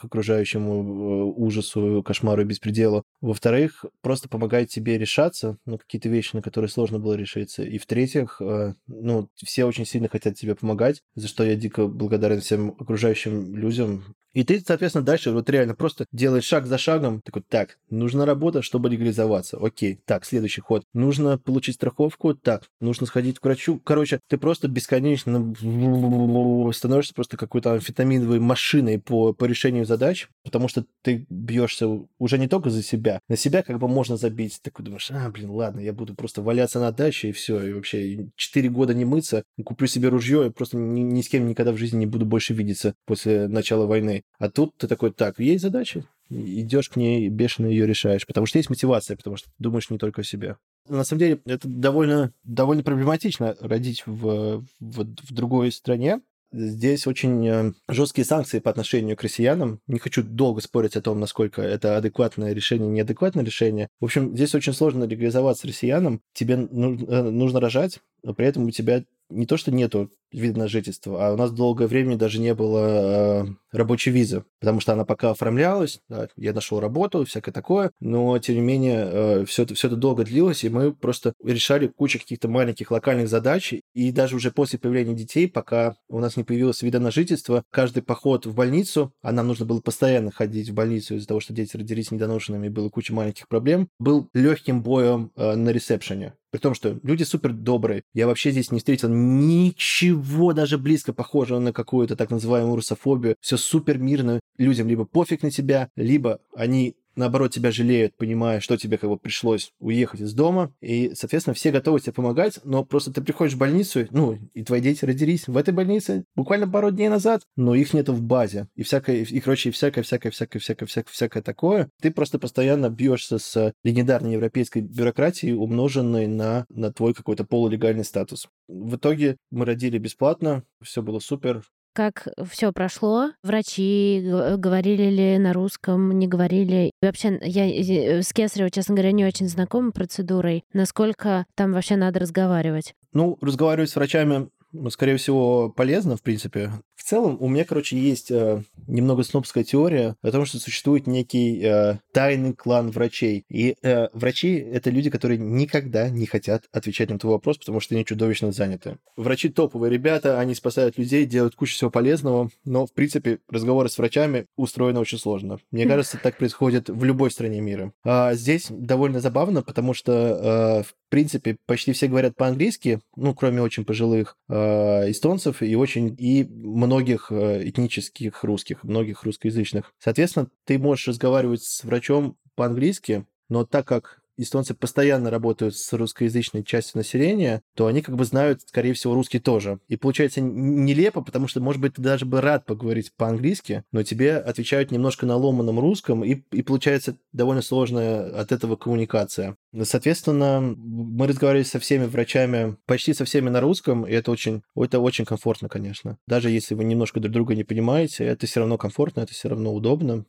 к 0.00 0.04
окружающему 0.04 0.72
э, 0.72 1.24
ужасу, 1.36 2.02
кошмару 2.02 2.40
и 2.42 2.46
беспределу. 2.46 3.04
Во-вторых, 3.20 3.84
просто 4.00 4.30
помогает 4.30 4.70
тебе 4.70 4.96
решаться 4.96 5.58
на 5.66 5.76
какие-то 5.76 6.08
вещи, 6.08 6.34
на 6.34 6.40
которые 6.40 6.70
сложно 6.70 6.98
было 6.98 7.14
решиться. 7.14 7.62
И 7.62 7.76
в-третьих, 7.76 8.40
э, 8.40 8.72
ну, 8.86 9.28
все 9.36 9.66
очень 9.66 9.84
сильно 9.84 10.08
хотят 10.08 10.36
тебе 10.36 10.54
помогать, 10.54 11.02
за 11.14 11.28
что 11.28 11.44
я 11.44 11.54
дико 11.54 11.86
благодарен 11.86 12.40
всем 12.40 12.70
окружающим 12.78 13.54
людям, 13.54 14.16
и 14.34 14.42
ты, 14.42 14.60
соответственно, 14.60 15.04
дальше 15.04 15.30
вот 15.30 15.48
реально 15.48 15.74
просто 15.74 16.06
делаешь 16.12 16.44
шаг 16.44 16.66
за 16.66 16.76
шагом. 16.76 17.22
Такой, 17.22 17.42
так, 17.48 17.78
нужна 17.88 18.26
работа, 18.26 18.62
чтобы 18.62 18.90
легализоваться. 18.90 19.58
Окей, 19.58 20.00
так, 20.04 20.24
следующий 20.24 20.60
ход. 20.60 20.84
Нужно 20.92 21.38
получить 21.38 21.76
страховку. 21.76 22.34
Так, 22.34 22.64
нужно 22.80 23.06
сходить 23.06 23.38
к 23.38 23.44
врачу. 23.44 23.80
Короче, 23.84 24.20
ты 24.28 24.36
просто 24.36 24.66
бесконечно 24.66 25.54
становишься 26.72 27.14
просто 27.14 27.36
какой-то 27.36 27.74
амфетаминовой 27.74 28.40
машиной 28.40 28.98
по, 28.98 29.32
по 29.32 29.44
решению 29.44 29.86
задач, 29.86 30.28
потому 30.42 30.66
что 30.66 30.84
ты 31.02 31.26
бьешься 31.30 31.86
уже 32.18 32.38
не 32.38 32.48
только 32.48 32.70
за 32.70 32.82
себя. 32.82 33.20
На 33.28 33.36
себя 33.36 33.62
как 33.62 33.78
бы 33.78 33.86
можно 33.86 34.16
забить. 34.16 34.58
Ты 34.60 34.70
такой 34.70 34.84
думаешь, 34.84 35.10
а, 35.12 35.30
блин, 35.30 35.50
ладно, 35.50 35.78
я 35.78 35.92
буду 35.92 36.14
просто 36.16 36.42
валяться 36.42 36.80
на 36.80 36.90
даче 36.90 37.28
и 37.28 37.32
все. 37.32 37.62
И 37.62 37.72
вообще 37.72 38.28
4 38.34 38.68
года 38.68 38.94
не 38.94 39.04
мыться, 39.04 39.44
куплю 39.64 39.86
себе 39.86 40.08
ружье 40.08 40.48
и 40.48 40.50
просто 40.50 40.76
ни, 40.76 41.00
ни 41.02 41.22
с 41.22 41.28
кем 41.28 41.46
никогда 41.46 41.70
в 41.70 41.76
жизни 41.76 41.98
не 41.98 42.06
буду 42.06 42.26
больше 42.26 42.52
видеться 42.52 42.94
после 43.06 43.46
начала 43.46 43.86
войны. 43.86 44.23
А 44.38 44.50
тут 44.50 44.76
ты 44.76 44.88
такой, 44.88 45.12
так, 45.12 45.38
есть 45.38 45.62
задача, 45.62 46.04
идешь 46.28 46.88
к 46.88 46.96
ней, 46.96 47.28
бешено 47.28 47.66
ее 47.66 47.86
решаешь, 47.86 48.26
потому 48.26 48.46
что 48.46 48.58
есть 48.58 48.70
мотивация, 48.70 49.16
потому 49.16 49.36
что 49.36 49.48
думаешь 49.58 49.90
не 49.90 49.98
только 49.98 50.22
о 50.22 50.24
себе. 50.24 50.56
На 50.88 51.04
самом 51.04 51.20
деле, 51.20 51.40
это 51.46 51.66
довольно, 51.68 52.32
довольно 52.42 52.82
проблематично 52.82 53.56
родить 53.60 54.02
в, 54.06 54.64
в, 54.80 55.00
в 55.00 55.32
другой 55.32 55.72
стране. 55.72 56.20
Здесь 56.52 57.08
очень 57.08 57.48
э, 57.48 57.72
жесткие 57.88 58.24
санкции 58.24 58.60
по 58.60 58.70
отношению 58.70 59.16
к 59.16 59.22
россиянам. 59.22 59.80
Не 59.88 59.98
хочу 59.98 60.22
долго 60.22 60.60
спорить 60.60 60.94
о 60.94 61.02
том, 61.02 61.18
насколько 61.18 61.62
это 61.62 61.96
адекватное 61.96 62.52
решение, 62.52 62.88
неадекватное 62.88 63.44
решение. 63.44 63.88
В 63.98 64.04
общем, 64.04 64.36
здесь 64.36 64.54
очень 64.54 64.72
сложно 64.72 65.02
легализоваться 65.02 65.66
россиянам. 65.66 66.20
Тебе 66.32 66.54
э, 66.54 66.58
нужно 66.58 67.58
рожать, 67.58 67.98
но 68.22 68.34
при 68.34 68.46
этом 68.46 68.66
у 68.66 68.70
тебя 68.70 69.04
не 69.34 69.46
то, 69.46 69.56
что 69.56 69.70
нету 69.72 70.10
вида 70.32 70.58
на 70.58 70.68
жительство, 70.68 71.26
а 71.26 71.32
у 71.32 71.36
нас 71.36 71.52
долгое 71.52 71.86
время 71.86 72.16
даже 72.16 72.40
не 72.40 72.54
было 72.54 73.44
э, 73.44 73.46
рабочей 73.72 74.10
визы, 74.10 74.44
потому 74.60 74.80
что 74.80 74.92
она 74.92 75.04
пока 75.04 75.30
оформлялась, 75.30 76.00
да, 76.08 76.28
я 76.36 76.52
нашел 76.52 76.80
работу, 76.80 77.24
всякое 77.24 77.52
такое, 77.52 77.90
но 78.00 78.38
тем 78.38 78.56
не 78.56 78.60
менее 78.60 79.08
э, 79.10 79.44
все, 79.46 79.62
это, 79.62 79.74
все 79.74 79.88
это 79.88 79.96
долго 79.96 80.24
длилось, 80.24 80.64
и 80.64 80.68
мы 80.68 80.92
просто 80.92 81.34
решали 81.42 81.86
кучу 81.86 82.18
каких-то 82.18 82.48
маленьких 82.48 82.90
локальных 82.90 83.28
задач, 83.28 83.74
и 83.94 84.12
даже 84.12 84.36
уже 84.36 84.50
после 84.50 84.78
появления 84.78 85.14
детей, 85.14 85.48
пока 85.48 85.96
у 86.08 86.18
нас 86.18 86.36
не 86.36 86.44
появилось 86.44 86.82
вида 86.82 86.98
на 86.98 87.10
жительство, 87.10 87.62
каждый 87.70 88.02
поход 88.02 88.46
в 88.46 88.54
больницу, 88.54 89.12
а 89.22 89.32
нам 89.32 89.48
нужно 89.48 89.66
было 89.66 89.80
постоянно 89.80 90.30
ходить 90.30 90.70
в 90.70 90.74
больницу 90.74 91.14
из-за 91.14 91.28
того, 91.28 91.40
что 91.40 91.52
дети 91.52 91.76
родились 91.76 92.10
недоношенными, 92.10 92.68
было 92.68 92.88
куча 92.88 93.14
маленьких 93.14 93.48
проблем, 93.48 93.88
был 93.98 94.28
легким 94.34 94.82
боем 94.82 95.30
э, 95.36 95.54
на 95.54 95.70
ресепшене. 95.70 96.34
При 96.54 96.60
том, 96.60 96.72
что 96.72 97.00
люди 97.02 97.24
супер 97.24 97.52
добрые. 97.52 98.04
Я 98.12 98.28
вообще 98.28 98.52
здесь 98.52 98.70
не 98.70 98.78
встретил 98.78 99.08
ничего 99.08 100.52
даже 100.52 100.78
близко 100.78 101.12
похожего 101.12 101.58
на 101.58 101.72
какую-то 101.72 102.14
так 102.14 102.30
называемую 102.30 102.76
русофобию. 102.76 103.34
Все 103.40 103.56
супер 103.56 103.98
мирно. 103.98 104.38
Людям 104.56 104.86
либо 104.86 105.04
пофиг 105.04 105.42
на 105.42 105.50
тебя, 105.50 105.88
либо 105.96 106.38
они 106.54 106.94
наоборот, 107.16 107.52
тебя 107.52 107.70
жалеют, 107.70 108.16
понимая, 108.16 108.60
что 108.60 108.76
тебе 108.76 108.98
как 108.98 109.10
бы 109.10 109.16
пришлось 109.16 109.72
уехать 109.78 110.20
из 110.20 110.32
дома, 110.34 110.72
и, 110.80 111.12
соответственно, 111.14 111.54
все 111.54 111.70
готовы 111.70 112.00
тебе 112.00 112.12
помогать, 112.12 112.60
но 112.64 112.84
просто 112.84 113.12
ты 113.12 113.22
приходишь 113.22 113.54
в 113.54 113.58
больницу, 113.58 114.06
ну, 114.10 114.38
и 114.54 114.62
твои 114.64 114.80
дети 114.80 115.04
родились 115.04 115.48
в 115.48 115.56
этой 115.56 115.72
больнице 115.72 116.24
буквально 116.34 116.68
пару 116.68 116.90
дней 116.90 117.08
назад, 117.08 117.42
но 117.56 117.74
их 117.74 117.94
нету 117.94 118.12
в 118.12 118.22
базе, 118.22 118.68
и 118.76 118.82
всякое, 118.82 119.24
и, 119.24 119.40
короче, 119.40 119.70
всякое, 119.70 120.02
всякое, 120.02 120.30
всякое, 120.30 120.58
всякое, 120.60 120.86
всякое, 120.86 121.12
всякое 121.12 121.42
такое. 121.42 121.90
Ты 122.00 122.10
просто 122.10 122.38
постоянно 122.38 122.90
бьешься 122.90 123.38
с 123.38 123.72
легендарной 123.82 124.32
европейской 124.32 124.80
бюрократией, 124.80 125.54
умноженной 125.54 126.26
на, 126.26 126.66
на 126.68 126.92
твой 126.92 127.14
какой-то 127.14 127.44
полулегальный 127.44 128.04
статус. 128.04 128.48
В 128.68 128.96
итоге 128.96 129.36
мы 129.50 129.64
родили 129.64 129.98
бесплатно, 129.98 130.64
все 130.82 131.02
было 131.02 131.18
супер, 131.18 131.64
как 131.94 132.28
все 132.50 132.72
прошло? 132.72 133.30
Врачи 133.42 134.22
говорили 134.56 135.04
ли 135.04 135.38
на 135.38 135.52
русском, 135.52 136.18
не 136.18 136.26
говорили? 136.26 136.90
Вообще, 137.00 137.38
я 137.42 137.66
э, 137.66 138.22
с 138.22 138.32
Кесарева, 138.32 138.70
честно 138.70 138.94
говоря, 138.94 139.12
не 139.12 139.24
очень 139.24 139.48
знакома 139.48 139.92
процедурой. 139.92 140.64
Насколько 140.72 141.46
там 141.54 141.72
вообще 141.72 141.96
надо 141.96 142.18
разговаривать? 142.18 142.94
Ну, 143.12 143.38
разговаривать 143.40 143.90
с 143.90 143.96
врачами 143.96 144.48
скорее 144.90 145.16
всего, 145.16 145.70
полезно, 145.70 146.16
в 146.16 146.22
принципе. 146.22 146.70
В 146.94 147.02
целом, 147.02 147.36
у 147.40 147.48
меня, 147.48 147.64
короче, 147.64 147.98
есть 147.98 148.30
э, 148.30 148.62
немного 148.86 149.24
снобская 149.24 149.62
теория 149.62 150.16
о 150.22 150.30
том, 150.30 150.46
что 150.46 150.58
существует 150.58 151.06
некий 151.06 151.60
э, 151.62 151.98
тайный 152.12 152.54
клан 152.54 152.90
врачей. 152.90 153.44
И 153.50 153.76
э, 153.82 154.08
врачи— 154.12 154.54
это 154.72 154.90
люди, 154.90 155.10
которые 155.10 155.38
никогда 155.38 156.08
не 156.08 156.26
хотят 156.26 156.64
отвечать 156.72 157.10
на 157.10 157.18
твой 157.18 157.34
вопрос, 157.34 157.58
потому 157.58 157.80
что 157.80 157.94
они 157.94 158.04
чудовищно 158.04 158.52
заняты. 158.52 158.96
Врачи 159.16 159.48
топовые 159.48 159.90
ребята, 159.90 160.40
они 160.40 160.54
спасают 160.54 160.96
людей, 160.96 161.26
делают 161.26 161.56
кучу 161.56 161.74
всего 161.74 161.90
полезного, 161.90 162.50
но, 162.64 162.86
в 162.86 162.92
принципе, 162.92 163.40
разговоры 163.50 163.88
с 163.88 163.98
врачами 163.98 164.46
устроены 164.56 165.00
очень 165.00 165.18
сложно. 165.18 165.58
Мне 165.70 165.86
кажется, 165.86 166.18
так 166.22 166.38
происходит 166.38 166.88
в 166.88 167.04
любой 167.04 167.30
стране 167.30 167.60
мира. 167.60 167.92
А 168.04 168.34
здесь 168.34 168.68
довольно 168.70 169.20
забавно, 169.20 169.62
потому 169.62 169.92
что, 169.92 170.12
э, 170.12 170.82
в 170.84 170.94
принципе, 171.10 171.58
почти 171.66 171.92
все 171.92 172.08
говорят 172.08 172.34
по-английски, 172.34 173.00
ну, 173.14 173.34
кроме 173.34 173.60
очень 173.60 173.84
пожилых 173.84 174.36
э, 174.48 174.63
эстонцев 175.10 175.62
и 175.62 175.74
очень 175.76 176.14
и 176.18 176.44
многих 176.44 177.30
э, 177.30 177.68
этнических 177.68 178.44
русских, 178.44 178.82
многих 178.84 179.22
русскоязычных. 179.22 179.92
Соответственно, 179.98 180.48
ты 180.64 180.78
можешь 180.78 181.08
разговаривать 181.08 181.62
с 181.62 181.84
врачом 181.84 182.36
по-английски, 182.54 183.26
но 183.48 183.64
так 183.64 183.86
как 183.86 184.23
эстонцы 184.36 184.74
постоянно 184.74 185.30
работают 185.30 185.76
с 185.76 185.92
русскоязычной 185.92 186.64
частью 186.64 186.98
населения, 186.98 187.62
то 187.74 187.86
они 187.86 188.02
как 188.02 188.16
бы 188.16 188.24
знают, 188.24 188.62
скорее 188.62 188.94
всего, 188.94 189.14
русский 189.14 189.38
тоже. 189.38 189.78
И 189.88 189.96
получается 189.96 190.40
нелепо, 190.40 191.22
потому 191.22 191.48
что, 191.48 191.60
может 191.60 191.80
быть, 191.80 191.94
ты 191.94 192.02
даже 192.02 192.26
бы 192.26 192.40
рад 192.40 192.66
поговорить 192.66 193.12
по-английски, 193.16 193.84
но 193.92 194.02
тебе 194.02 194.36
отвечают 194.36 194.90
немножко 194.90 195.26
на 195.26 195.36
ломаном 195.36 195.78
русском, 195.78 196.24
и, 196.24 196.42
и 196.52 196.62
получается 196.62 197.16
довольно 197.32 197.62
сложная 197.62 198.40
от 198.40 198.52
этого 198.52 198.76
коммуникация. 198.76 199.56
Соответственно, 199.82 200.60
мы 200.60 201.26
разговаривали 201.26 201.64
со 201.64 201.78
всеми 201.78 202.04
врачами, 202.04 202.76
почти 202.86 203.12
со 203.12 203.24
всеми 203.24 203.48
на 203.48 203.60
русском, 203.60 204.06
и 204.06 204.12
это 204.12 204.30
очень, 204.30 204.62
это 204.76 205.00
очень 205.00 205.24
комфортно, 205.24 205.68
конечно. 205.68 206.18
Даже 206.26 206.50
если 206.50 206.74
вы 206.74 206.84
немножко 206.84 207.20
друг 207.20 207.32
друга 207.32 207.54
не 207.54 207.64
понимаете, 207.64 208.24
это 208.24 208.46
все 208.46 208.60
равно 208.60 208.78
комфортно, 208.78 209.20
это 209.20 209.32
все 209.32 209.48
равно 209.48 209.74
удобно. 209.74 210.24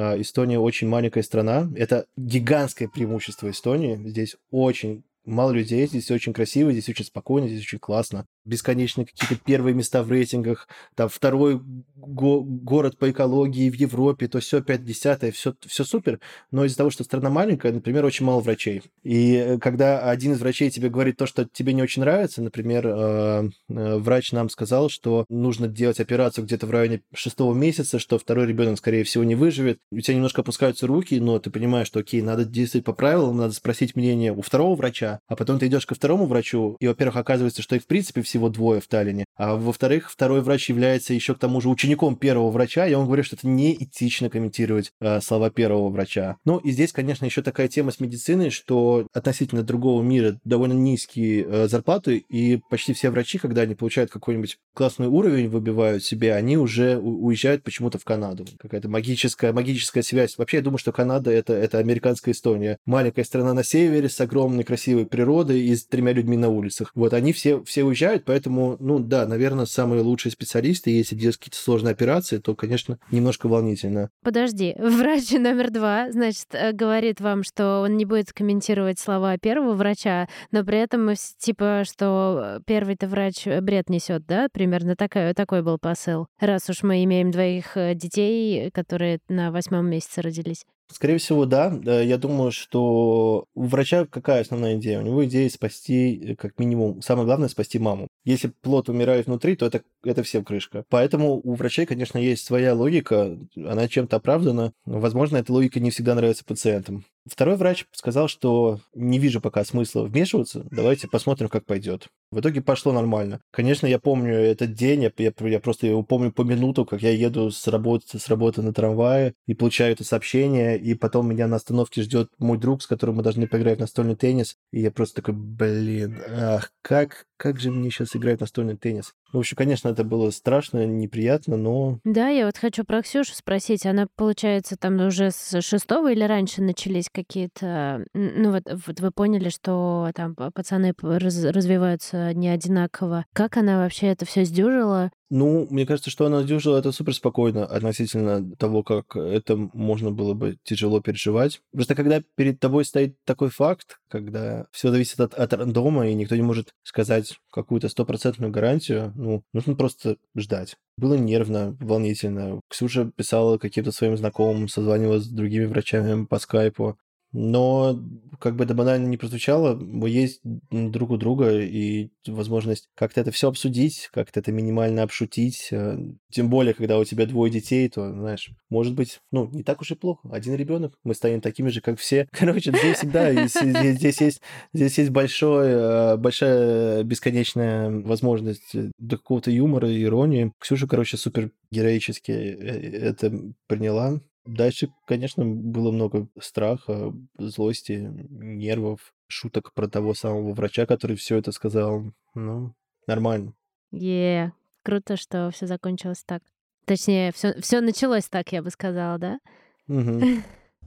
А, 0.00 0.20
Эстония 0.20 0.60
очень 0.60 0.86
маленькая 0.88 1.24
страна. 1.24 1.68
Это 1.74 2.06
гигантское 2.16 2.86
преимущество 2.86 3.50
Эстонии. 3.50 3.96
Здесь 4.04 4.36
очень 4.52 5.02
мало 5.28 5.52
людей, 5.52 5.86
здесь 5.86 6.10
очень 6.10 6.32
красиво, 6.32 6.72
здесь 6.72 6.88
очень 6.88 7.04
спокойно, 7.04 7.48
здесь 7.48 7.62
очень 7.62 7.78
классно. 7.78 8.26
Бесконечные 8.44 9.06
какие-то 9.06 9.36
первые 9.44 9.74
места 9.74 10.02
в 10.02 10.10
рейтингах, 10.10 10.68
там 10.94 11.08
второй 11.08 11.60
го- 11.96 12.42
город 12.42 12.98
по 12.98 13.10
экологии 13.10 13.70
в 13.70 13.74
Европе, 13.74 14.28
то 14.28 14.40
все 14.40 14.60
5-10, 14.60 15.32
все, 15.32 15.54
все 15.66 15.84
супер, 15.84 16.20
но 16.50 16.64
из-за 16.64 16.78
того, 16.78 16.90
что 16.90 17.04
страна 17.04 17.30
маленькая, 17.30 17.72
например, 17.72 18.04
очень 18.04 18.24
мало 18.24 18.40
врачей. 18.40 18.82
И 19.02 19.34
э, 19.34 19.58
когда 19.58 20.10
один 20.10 20.32
из 20.32 20.40
врачей 20.40 20.70
тебе 20.70 20.88
говорит 20.88 21.16
то, 21.16 21.26
что 21.26 21.44
тебе 21.44 21.72
не 21.72 21.82
очень 21.82 22.00
нравится, 22.00 22.42
например, 22.42 22.86
э, 22.86 23.50
э, 23.68 23.96
врач 23.98 24.32
нам 24.32 24.48
сказал, 24.48 24.88
что 24.88 25.26
нужно 25.28 25.68
делать 25.68 26.00
операцию 26.00 26.44
где-то 26.44 26.66
в 26.66 26.70
районе 26.70 27.02
шестого 27.14 27.54
месяца, 27.54 27.98
что 27.98 28.18
второй 28.18 28.46
ребенок, 28.46 28.78
скорее 28.78 29.04
всего, 29.04 29.24
не 29.24 29.34
выживет, 29.34 29.78
у 29.90 30.00
тебя 30.00 30.14
немножко 30.14 30.40
опускаются 30.40 30.86
руки, 30.86 31.20
но 31.20 31.38
ты 31.38 31.50
понимаешь, 31.50 31.86
что 31.86 32.00
окей, 32.00 32.22
надо 32.22 32.44
действовать 32.44 32.84
по 32.84 32.92
правилам, 32.92 33.36
надо 33.36 33.52
спросить 33.52 33.94
мнение 33.96 34.32
у 34.32 34.42
второго 34.42 34.74
врача, 34.74 35.17
а 35.26 35.36
потом 35.36 35.58
ты 35.58 35.66
идешь 35.66 35.86
ко 35.86 35.94
второму 35.94 36.26
врачу, 36.26 36.76
и, 36.80 36.86
во-первых, 36.86 37.16
оказывается, 37.16 37.62
что 37.62 37.76
их, 37.76 37.82
в 37.82 37.86
принципе, 37.86 38.22
все 38.22 38.38
всего 38.38 38.48
двое 38.50 38.80
в 38.80 38.86
Таллине. 38.86 39.24
А 39.36 39.56
во-вторых, 39.56 40.10
второй 40.10 40.42
врач 40.42 40.68
является 40.68 41.12
еще 41.12 41.34
к 41.34 41.38
тому 41.38 41.60
же 41.60 41.68
учеником 41.68 42.14
первого 42.14 42.50
врача, 42.50 42.86
и 42.86 42.94
он 42.94 43.06
говорит, 43.06 43.26
что 43.26 43.34
это 43.34 43.48
неэтично 43.48 44.30
комментировать 44.30 44.92
э, 45.00 45.20
слова 45.20 45.50
первого 45.50 45.88
врача. 45.88 46.36
Ну 46.44 46.58
и 46.58 46.70
здесь, 46.70 46.92
конечно, 46.92 47.24
еще 47.24 47.42
такая 47.42 47.66
тема 47.66 47.90
с 47.90 47.98
медициной, 47.98 48.50
что 48.50 49.08
относительно 49.12 49.62
другого 49.64 50.02
мира 50.02 50.38
довольно 50.44 50.74
низкие 50.74 51.44
э, 51.44 51.68
зарплаты, 51.68 52.18
и 52.18 52.60
почти 52.70 52.92
все 52.92 53.10
врачи, 53.10 53.38
когда 53.38 53.62
они 53.62 53.74
получают 53.74 54.10
какой-нибудь 54.10 54.58
классный 54.72 55.08
уровень, 55.08 55.48
выбивают 55.48 56.04
себе, 56.04 56.34
они 56.34 56.56
уже 56.56 56.96
уезжают 56.98 57.64
почему-то 57.64 57.98
в 57.98 58.04
Канаду. 58.04 58.46
Какая-то 58.58 58.88
магическая, 58.88 59.52
магическая 59.52 60.04
связь. 60.04 60.38
Вообще, 60.38 60.58
я 60.58 60.62
думаю, 60.62 60.78
что 60.78 60.92
Канада 60.92 61.32
это, 61.32 61.54
это 61.54 61.78
американская 61.78 62.32
Эстония. 62.32 62.78
Маленькая 62.86 63.24
страна 63.24 63.52
на 63.52 63.64
севере 63.64 64.08
с 64.08 64.20
огромной 64.20 64.62
красивой 64.62 65.06
природой 65.08 65.60
и 65.60 65.74
с 65.74 65.86
тремя 65.86 66.12
людьми 66.12 66.36
на 66.36 66.48
улицах. 66.48 66.92
Вот 66.94 67.12
они 67.12 67.32
все, 67.32 67.62
все 67.64 67.84
уезжают, 67.84 68.24
поэтому, 68.24 68.76
ну 68.80 68.98
да, 68.98 69.26
наверное, 69.26 69.66
самые 69.66 70.02
лучшие 70.02 70.32
специалисты, 70.32 70.90
если 70.90 71.16
делать 71.16 71.36
какие-то 71.36 71.58
сложные 71.58 71.92
операции, 71.92 72.38
то, 72.38 72.54
конечно, 72.54 72.98
немножко 73.10 73.48
волнительно. 73.48 74.10
Подожди, 74.22 74.74
врач 74.78 75.30
номер 75.32 75.70
два, 75.70 76.10
значит, 76.10 76.48
э, 76.52 76.72
говорит 76.72 77.20
вам, 77.20 77.42
что 77.42 77.80
он 77.80 77.96
не 77.96 78.04
будет 78.04 78.32
комментировать 78.32 78.98
слова 78.98 79.36
первого 79.38 79.74
врача, 79.74 80.28
но 80.50 80.64
при 80.64 80.78
этом, 80.78 81.10
типа, 81.38 81.82
что 81.84 82.60
первый-то 82.66 83.08
врач 83.08 83.46
бред 83.46 83.88
несет, 83.88 84.26
да? 84.26 84.48
Примерно 84.52 84.96
такой, 84.96 85.34
такой 85.34 85.62
был 85.62 85.78
посыл. 85.78 86.26
Раз 86.40 86.68
уж 86.68 86.82
мы 86.82 87.04
имеем 87.04 87.30
двоих 87.30 87.76
э, 87.76 87.94
детей, 87.94 88.70
которые 88.70 89.20
на 89.28 89.50
восьмом 89.50 89.88
месяце 89.88 90.22
родились. 90.22 90.64
Скорее 90.90 91.18
всего, 91.18 91.44
да. 91.44 91.70
Я 91.84 92.16
думаю, 92.16 92.50
что 92.50 93.44
у 93.54 93.62
врача 93.64 94.06
какая 94.06 94.40
основная 94.40 94.76
идея? 94.76 95.00
У 95.00 95.02
него 95.02 95.24
идея 95.26 95.48
спасти, 95.50 96.32
э, 96.32 96.36
как 96.36 96.58
минимум, 96.58 97.02
самое 97.02 97.26
главное, 97.26 97.48
спасти 97.48 97.78
маму. 97.78 98.08
Если 98.28 98.48
плод 98.48 98.90
умирает 98.90 99.24
внутри, 99.24 99.56
то 99.56 99.64
это, 99.64 99.80
это 100.04 100.22
всем 100.22 100.44
крышка. 100.44 100.84
Поэтому 100.90 101.40
у 101.42 101.54
врачей, 101.54 101.86
конечно, 101.86 102.18
есть 102.18 102.44
своя 102.44 102.74
логика, 102.74 103.38
она 103.56 103.88
чем-то 103.88 104.16
оправдана. 104.16 104.74
Возможно, 104.84 105.38
эта 105.38 105.50
логика 105.50 105.80
не 105.80 105.90
всегда 105.90 106.14
нравится 106.14 106.44
пациентам. 106.44 107.06
Второй 107.26 107.56
врач 107.56 107.86
сказал, 107.92 108.28
что 108.28 108.80
не 108.94 109.18
вижу 109.18 109.40
пока 109.40 109.64
смысла 109.64 110.02
вмешиваться, 110.02 110.66
давайте 110.70 111.08
посмотрим, 111.08 111.48
как 111.48 111.66
пойдет. 111.66 112.08
В 112.30 112.40
итоге 112.40 112.60
пошло 112.60 112.92
нормально. 112.92 113.40
Конечно, 113.50 113.86
я 113.86 113.98
помню 113.98 114.34
этот 114.34 114.74
день, 114.74 115.02
я, 115.02 115.12
я, 115.18 115.32
я 115.38 115.60
просто 115.60 115.86
его 115.86 116.02
помню 116.02 116.32
по 116.32 116.42
минуту, 116.42 116.84
как 116.84 117.02
я 117.02 117.10
еду 117.10 117.50
с 117.50 117.66
работы, 117.66 118.18
с 118.18 118.28
работы 118.28 118.62
на 118.62 118.72
трамвае 118.72 119.34
и 119.46 119.54
получаю 119.54 119.92
это 119.92 120.04
сообщение, 120.04 120.78
и 120.78 120.94
потом 120.94 121.28
меня 121.28 121.46
на 121.46 121.56
остановке 121.56 122.02
ждет 122.02 122.30
мой 122.38 122.58
друг, 122.58 122.82
с 122.82 122.86
которым 122.86 123.16
мы 123.16 123.22
должны 123.22 123.46
поиграть 123.46 123.78
в 123.78 123.82
настольный 123.82 124.16
теннис, 124.16 124.56
и 124.72 124.80
я 124.80 124.90
просто 124.90 125.16
такой, 125.16 125.34
блин, 125.34 126.20
ах, 126.28 126.70
как, 126.82 127.26
как 127.38 127.60
же 127.60 127.70
мне 127.70 127.90
сейчас 127.90 128.14
играть 128.14 128.40
настольный 128.40 128.76
теннис? 128.76 129.14
В 129.32 129.38
общем, 129.38 129.56
конечно, 129.56 129.88
это 129.88 130.04
было 130.04 130.30
страшно, 130.30 130.86
неприятно, 130.86 131.56
но... 131.56 132.00
Да, 132.04 132.28
я 132.28 132.46
вот 132.46 132.56
хочу 132.56 132.84
про 132.84 133.02
Ксюшу 133.02 133.34
спросить. 133.34 133.84
Она, 133.84 134.06
получается, 134.16 134.76
там 134.76 135.00
уже 135.06 135.30
с 135.30 135.60
шестого 135.60 136.12
или 136.12 136.22
раньше 136.24 136.62
начались 136.62 137.08
какие-то... 137.12 138.04
Ну 138.14 138.52
вот, 138.52 138.62
вот 138.86 139.00
вы 139.00 139.10
поняли, 139.10 139.50
что 139.50 140.10
там 140.14 140.34
пацаны 140.34 140.94
раз, 141.02 141.44
развиваются 141.44 142.32
не 142.32 142.48
одинаково. 142.48 143.26
Как 143.34 143.56
она 143.56 143.78
вообще 143.78 144.06
это 144.08 144.24
все 144.24 144.44
сдюжила? 144.44 145.10
Ну, 145.30 145.66
мне 145.68 145.84
кажется, 145.84 146.10
что 146.10 146.24
она 146.24 146.42
сдюжила 146.42 146.78
это 146.78 146.90
супер 146.90 147.14
спокойно 147.14 147.66
относительно 147.66 148.56
того, 148.56 148.82
как 148.82 149.14
это 149.14 149.56
можно 149.56 150.10
было 150.10 150.32
бы 150.32 150.56
тяжело 150.62 151.00
переживать. 151.00 151.60
Просто 151.70 151.94
когда 151.94 152.22
перед 152.34 152.60
тобой 152.60 152.86
стоит 152.86 153.16
такой 153.24 153.50
факт, 153.50 153.98
когда 154.08 154.66
все 154.72 154.90
зависит 154.90 155.20
от, 155.20 155.34
от 155.34 155.52
рандома, 155.52 156.08
и 156.08 156.14
никто 156.14 156.34
не 156.34 156.42
может 156.42 156.72
сказать 156.82 157.38
какую-то 157.52 157.90
стопроцентную 157.90 158.50
гарантию, 158.50 159.12
ну, 159.18 159.42
нужно 159.52 159.74
просто 159.74 160.16
ждать. 160.36 160.76
Было 160.96 161.14
нервно, 161.14 161.76
волнительно. 161.80 162.60
Ксюша 162.68 163.10
писала 163.16 163.58
каким-то 163.58 163.90
своим 163.90 164.16
знакомым, 164.16 164.68
созванивалась 164.68 165.24
с 165.24 165.28
другими 165.28 165.64
врачами 165.64 166.24
по 166.24 166.38
скайпу. 166.38 166.96
Но, 167.32 168.02
как 168.40 168.56
бы 168.56 168.64
это 168.64 168.74
банально 168.74 169.06
не 169.06 169.18
прозвучало, 169.18 169.74
мы 169.74 170.08
есть 170.08 170.40
друг 170.70 171.10
у 171.10 171.16
друга, 171.18 171.60
и 171.60 172.08
возможность 172.26 172.88
как-то 172.94 173.20
это 173.20 173.30
все 173.32 173.48
обсудить, 173.48 174.08
как-то 174.12 174.40
это 174.40 174.50
минимально 174.50 175.02
обшутить. 175.02 175.68
Э, 175.70 175.98
тем 176.30 176.48
более, 176.48 176.72
когда 176.72 176.98
у 176.98 177.04
тебя 177.04 177.26
двое 177.26 177.52
детей, 177.52 177.88
то, 177.88 178.10
знаешь, 178.10 178.50
может 178.70 178.94
быть, 178.94 179.20
ну, 179.30 179.50
не 179.52 179.62
так 179.62 179.80
уж 179.82 179.90
и 179.90 179.94
плохо. 179.94 180.28
Один 180.32 180.54
ребенок, 180.54 180.94
мы 181.04 181.14
станем 181.14 181.42
такими 181.42 181.68
же, 181.68 181.82
как 181.82 181.98
все. 181.98 182.28
Короче, 182.32 182.70
здесь 182.70 182.96
всегда 182.96 183.30
здесь, 183.32 183.54
здесь 183.96 184.20
есть, 184.20 184.42
здесь 184.72 184.98
есть 184.98 185.10
большой, 185.10 185.68
э, 185.68 186.16
большая 186.16 187.02
бесконечная 187.04 187.90
возможность 187.90 188.74
до 188.98 189.16
какого-то 189.18 189.50
юмора, 189.50 189.88
иронии. 190.02 190.52
Ксюша, 190.58 190.86
короче, 190.86 191.16
супер 191.16 191.50
героически 191.70 192.30
э, 192.30 193.08
это 193.08 193.32
приняла. 193.66 194.20
Дальше, 194.48 194.88
конечно, 195.06 195.44
было 195.44 195.90
много 195.90 196.26
страха, 196.40 197.12
злости, 197.36 198.08
нервов, 198.30 199.12
шуток 199.26 199.74
про 199.74 199.88
того 199.88 200.14
самого 200.14 200.54
врача, 200.54 200.86
который 200.86 201.16
все 201.16 201.36
это 201.36 201.52
сказал. 201.52 202.04
Ну, 202.34 202.74
нормально. 203.06 203.52
Е, 203.92 204.46
yeah. 204.46 204.50
круто, 204.82 205.18
что 205.18 205.50
все 205.50 205.66
закончилось 205.66 206.24
так. 206.24 206.42
Точнее, 206.86 207.30
все, 207.32 207.60
все 207.60 207.82
началось 207.82 208.30
так, 208.30 208.50
я 208.52 208.62
бы 208.62 208.70
сказала, 208.70 209.18
да? 209.18 209.38
Угу. 209.86 210.22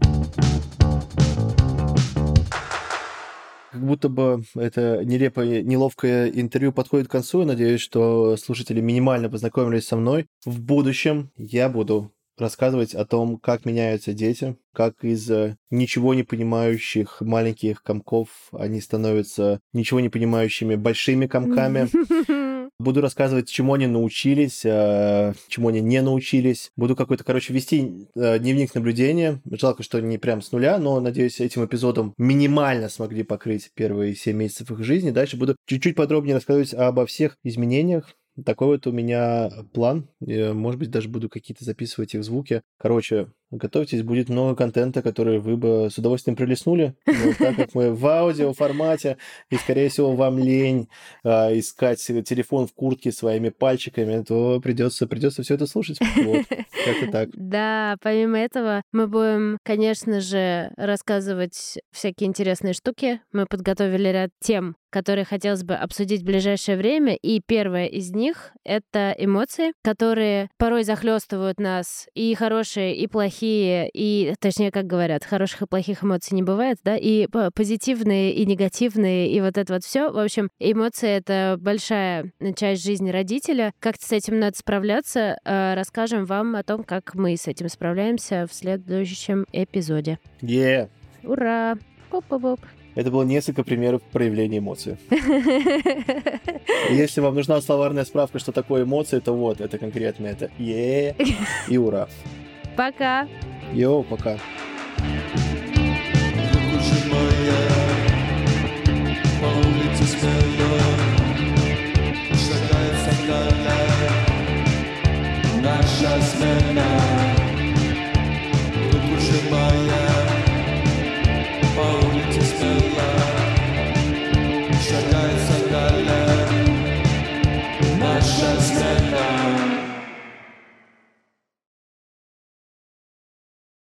Как 3.71 3.85
будто 3.85 4.09
бы 4.09 4.43
это 4.55 5.05
нелепое, 5.05 5.61
неловкое 5.61 6.29
интервью 6.29 6.73
подходит 6.73 7.07
к 7.07 7.11
концу. 7.11 7.41
Я 7.41 7.45
надеюсь, 7.45 7.79
что 7.79 8.35
слушатели 8.37 8.81
минимально 8.81 9.29
познакомились 9.29 9.87
со 9.87 9.95
мной. 9.95 10.25
В 10.45 10.59
будущем 10.59 11.31
я 11.37 11.69
буду 11.69 12.11
рассказывать 12.41 12.93
о 12.93 13.05
том, 13.05 13.37
как 13.37 13.65
меняются 13.65 14.13
дети, 14.13 14.57
как 14.73 15.03
из 15.03 15.29
э, 15.29 15.57
ничего 15.69 16.13
не 16.13 16.23
понимающих 16.23 17.21
маленьких 17.21 17.83
комков 17.83 18.29
они 18.51 18.81
становятся 18.81 19.59
ничего 19.73 19.99
не 19.99 20.09
понимающими 20.09 20.75
большими 20.75 21.27
комками. 21.27 21.87
Буду 22.79 23.01
рассказывать, 23.01 23.47
чему 23.47 23.75
они 23.75 23.85
научились, 23.85 24.61
э, 24.65 25.33
чему 25.49 25.69
они 25.69 25.81
не 25.81 26.01
научились. 26.01 26.71
Буду 26.75 26.95
какой-то, 26.95 27.23
короче, 27.23 27.53
вести 27.53 28.07
э, 28.15 28.39
дневник 28.39 28.73
наблюдения. 28.73 29.39
Жалко, 29.45 29.83
что 29.83 30.01
не 30.01 30.17
прям 30.17 30.41
с 30.41 30.51
нуля, 30.51 30.79
но, 30.79 30.99
надеюсь, 30.99 31.39
этим 31.39 31.63
эпизодом 31.63 32.15
минимально 32.17 32.89
смогли 32.89 33.21
покрыть 33.21 33.69
первые 33.75 34.15
7 34.15 34.35
месяцев 34.35 34.71
их 34.71 34.83
жизни. 34.83 35.11
Дальше 35.11 35.37
буду 35.37 35.55
чуть-чуть 35.67 35.95
подробнее 35.95 36.33
рассказывать 36.33 36.73
обо 36.73 37.05
всех 37.05 37.37
изменениях, 37.43 38.15
такой 38.45 38.67
вот 38.67 38.87
у 38.87 38.91
меня 38.91 39.49
план. 39.73 40.09
Я, 40.19 40.53
может 40.53 40.79
быть, 40.79 40.91
даже 40.91 41.09
буду 41.09 41.29
какие-то 41.29 41.65
записывать 41.65 42.15
их 42.15 42.23
звуки. 42.23 42.61
Короче, 42.77 43.31
готовьтесь, 43.51 44.03
будет 44.03 44.29
много 44.29 44.55
контента, 44.55 45.01
который 45.01 45.39
вы 45.39 45.57
бы 45.57 45.89
с 45.91 45.97
удовольствием 45.97 46.35
прилеснули. 46.35 46.95
Но 47.05 47.33
так 47.37 47.55
как 47.55 47.75
мы 47.75 47.93
в 47.93 48.05
аудио 48.05 48.53
формате, 48.53 49.17
и, 49.49 49.55
скорее 49.55 49.89
всего, 49.89 50.13
вам 50.15 50.39
лень 50.39 50.87
а, 51.23 51.51
искать 51.57 51.99
телефон 51.99 52.67
в 52.67 52.73
куртке 52.73 53.11
своими 53.11 53.49
пальчиками, 53.49 54.23
то 54.23 54.59
придется, 54.61 55.07
придется 55.07 55.43
все 55.43 55.55
это 55.55 55.67
слушать. 55.67 55.99
Вот, 56.17 56.45
как-то 56.47 57.11
так. 57.11 57.29
Да, 57.51 57.97
помимо 58.01 58.37
этого, 58.37 58.81
мы 58.93 59.07
будем, 59.07 59.57
конечно 59.63 60.21
же, 60.21 60.71
рассказывать 60.77 61.79
всякие 61.91 62.29
интересные 62.29 62.73
штуки. 62.73 63.19
Мы 63.33 63.45
подготовили 63.45 64.07
ряд 64.09 64.29
тем, 64.39 64.75
которые 64.91 65.25
хотелось 65.25 65.63
бы 65.63 65.73
обсудить 65.73 66.21
в 66.21 66.25
ближайшее 66.25 66.77
время. 66.77 67.15
И 67.15 67.41
первое 67.45 67.87
из 67.87 68.11
них— 68.11 68.51
это 68.63 69.15
эмоции, 69.17 69.73
которые 69.83 70.49
порой 70.57 70.83
захлестывают 70.83 71.59
нас 71.59 72.07
и 72.13 72.35
хорошие, 72.35 72.95
и 72.95 73.07
плохие, 73.07 73.40
и, 73.41 74.33
точнее, 74.39 74.71
как 74.71 74.87
говорят, 74.87 75.23
хороших 75.23 75.63
и 75.63 75.65
плохих 75.67 76.03
эмоций 76.03 76.35
не 76.35 76.43
бывает, 76.43 76.77
да, 76.83 76.95
и 76.97 77.27
позитивные, 77.53 78.33
и 78.33 78.45
негативные, 78.45 79.31
и 79.31 79.41
вот 79.41 79.57
это 79.57 79.73
вот 79.73 79.83
все. 79.83 80.11
В 80.11 80.17
общем, 80.17 80.49
эмоции— 80.59 81.09
это 81.09 81.57
большая 81.59 82.31
часть 82.55 82.83
жизни 82.83 83.09
родителя. 83.09 83.73
Как 83.79 83.95
с 83.99 84.11
этим 84.11 84.39
надо 84.39 84.57
справляться, 84.57 85.37
э, 85.43 85.73
расскажем 85.75 86.25
вам 86.25 86.55
о 86.55 86.63
том, 86.63 86.83
как 86.83 87.15
мы 87.15 87.35
с 87.37 87.47
этим 87.47 87.69
справляемся 87.69 88.47
в 88.49 88.53
следующем 88.53 89.45
эпизоде. 89.51 90.19
Yeah. 90.41 90.89
Ура! 91.23 91.77
Поп-поп-поп. 92.09 92.59
Это 92.93 93.09
было 93.09 93.23
несколько 93.23 93.63
примеров 93.63 94.01
проявления 94.01 94.57
эмоций. 94.57 94.97
Если 96.89 97.21
вам 97.21 97.35
нужна 97.35 97.61
словарная 97.61 98.03
справка, 98.03 98.37
что 98.39 98.51
такое 98.51 98.83
эмоции, 98.83 99.19
то 99.19 99.33
вот, 99.33 99.61
это 99.61 99.77
конкретно 99.77 100.27
это 100.27 100.51
е 100.57 101.15
и 101.69 101.77
ура. 101.77 102.09
Пока. 102.75 103.27
Йоу, 103.73 104.03
пока. 104.03 104.37
Наша 115.61 116.21
смена, 116.21 116.85
выпуши 118.91 119.49
моя. 119.51 120.00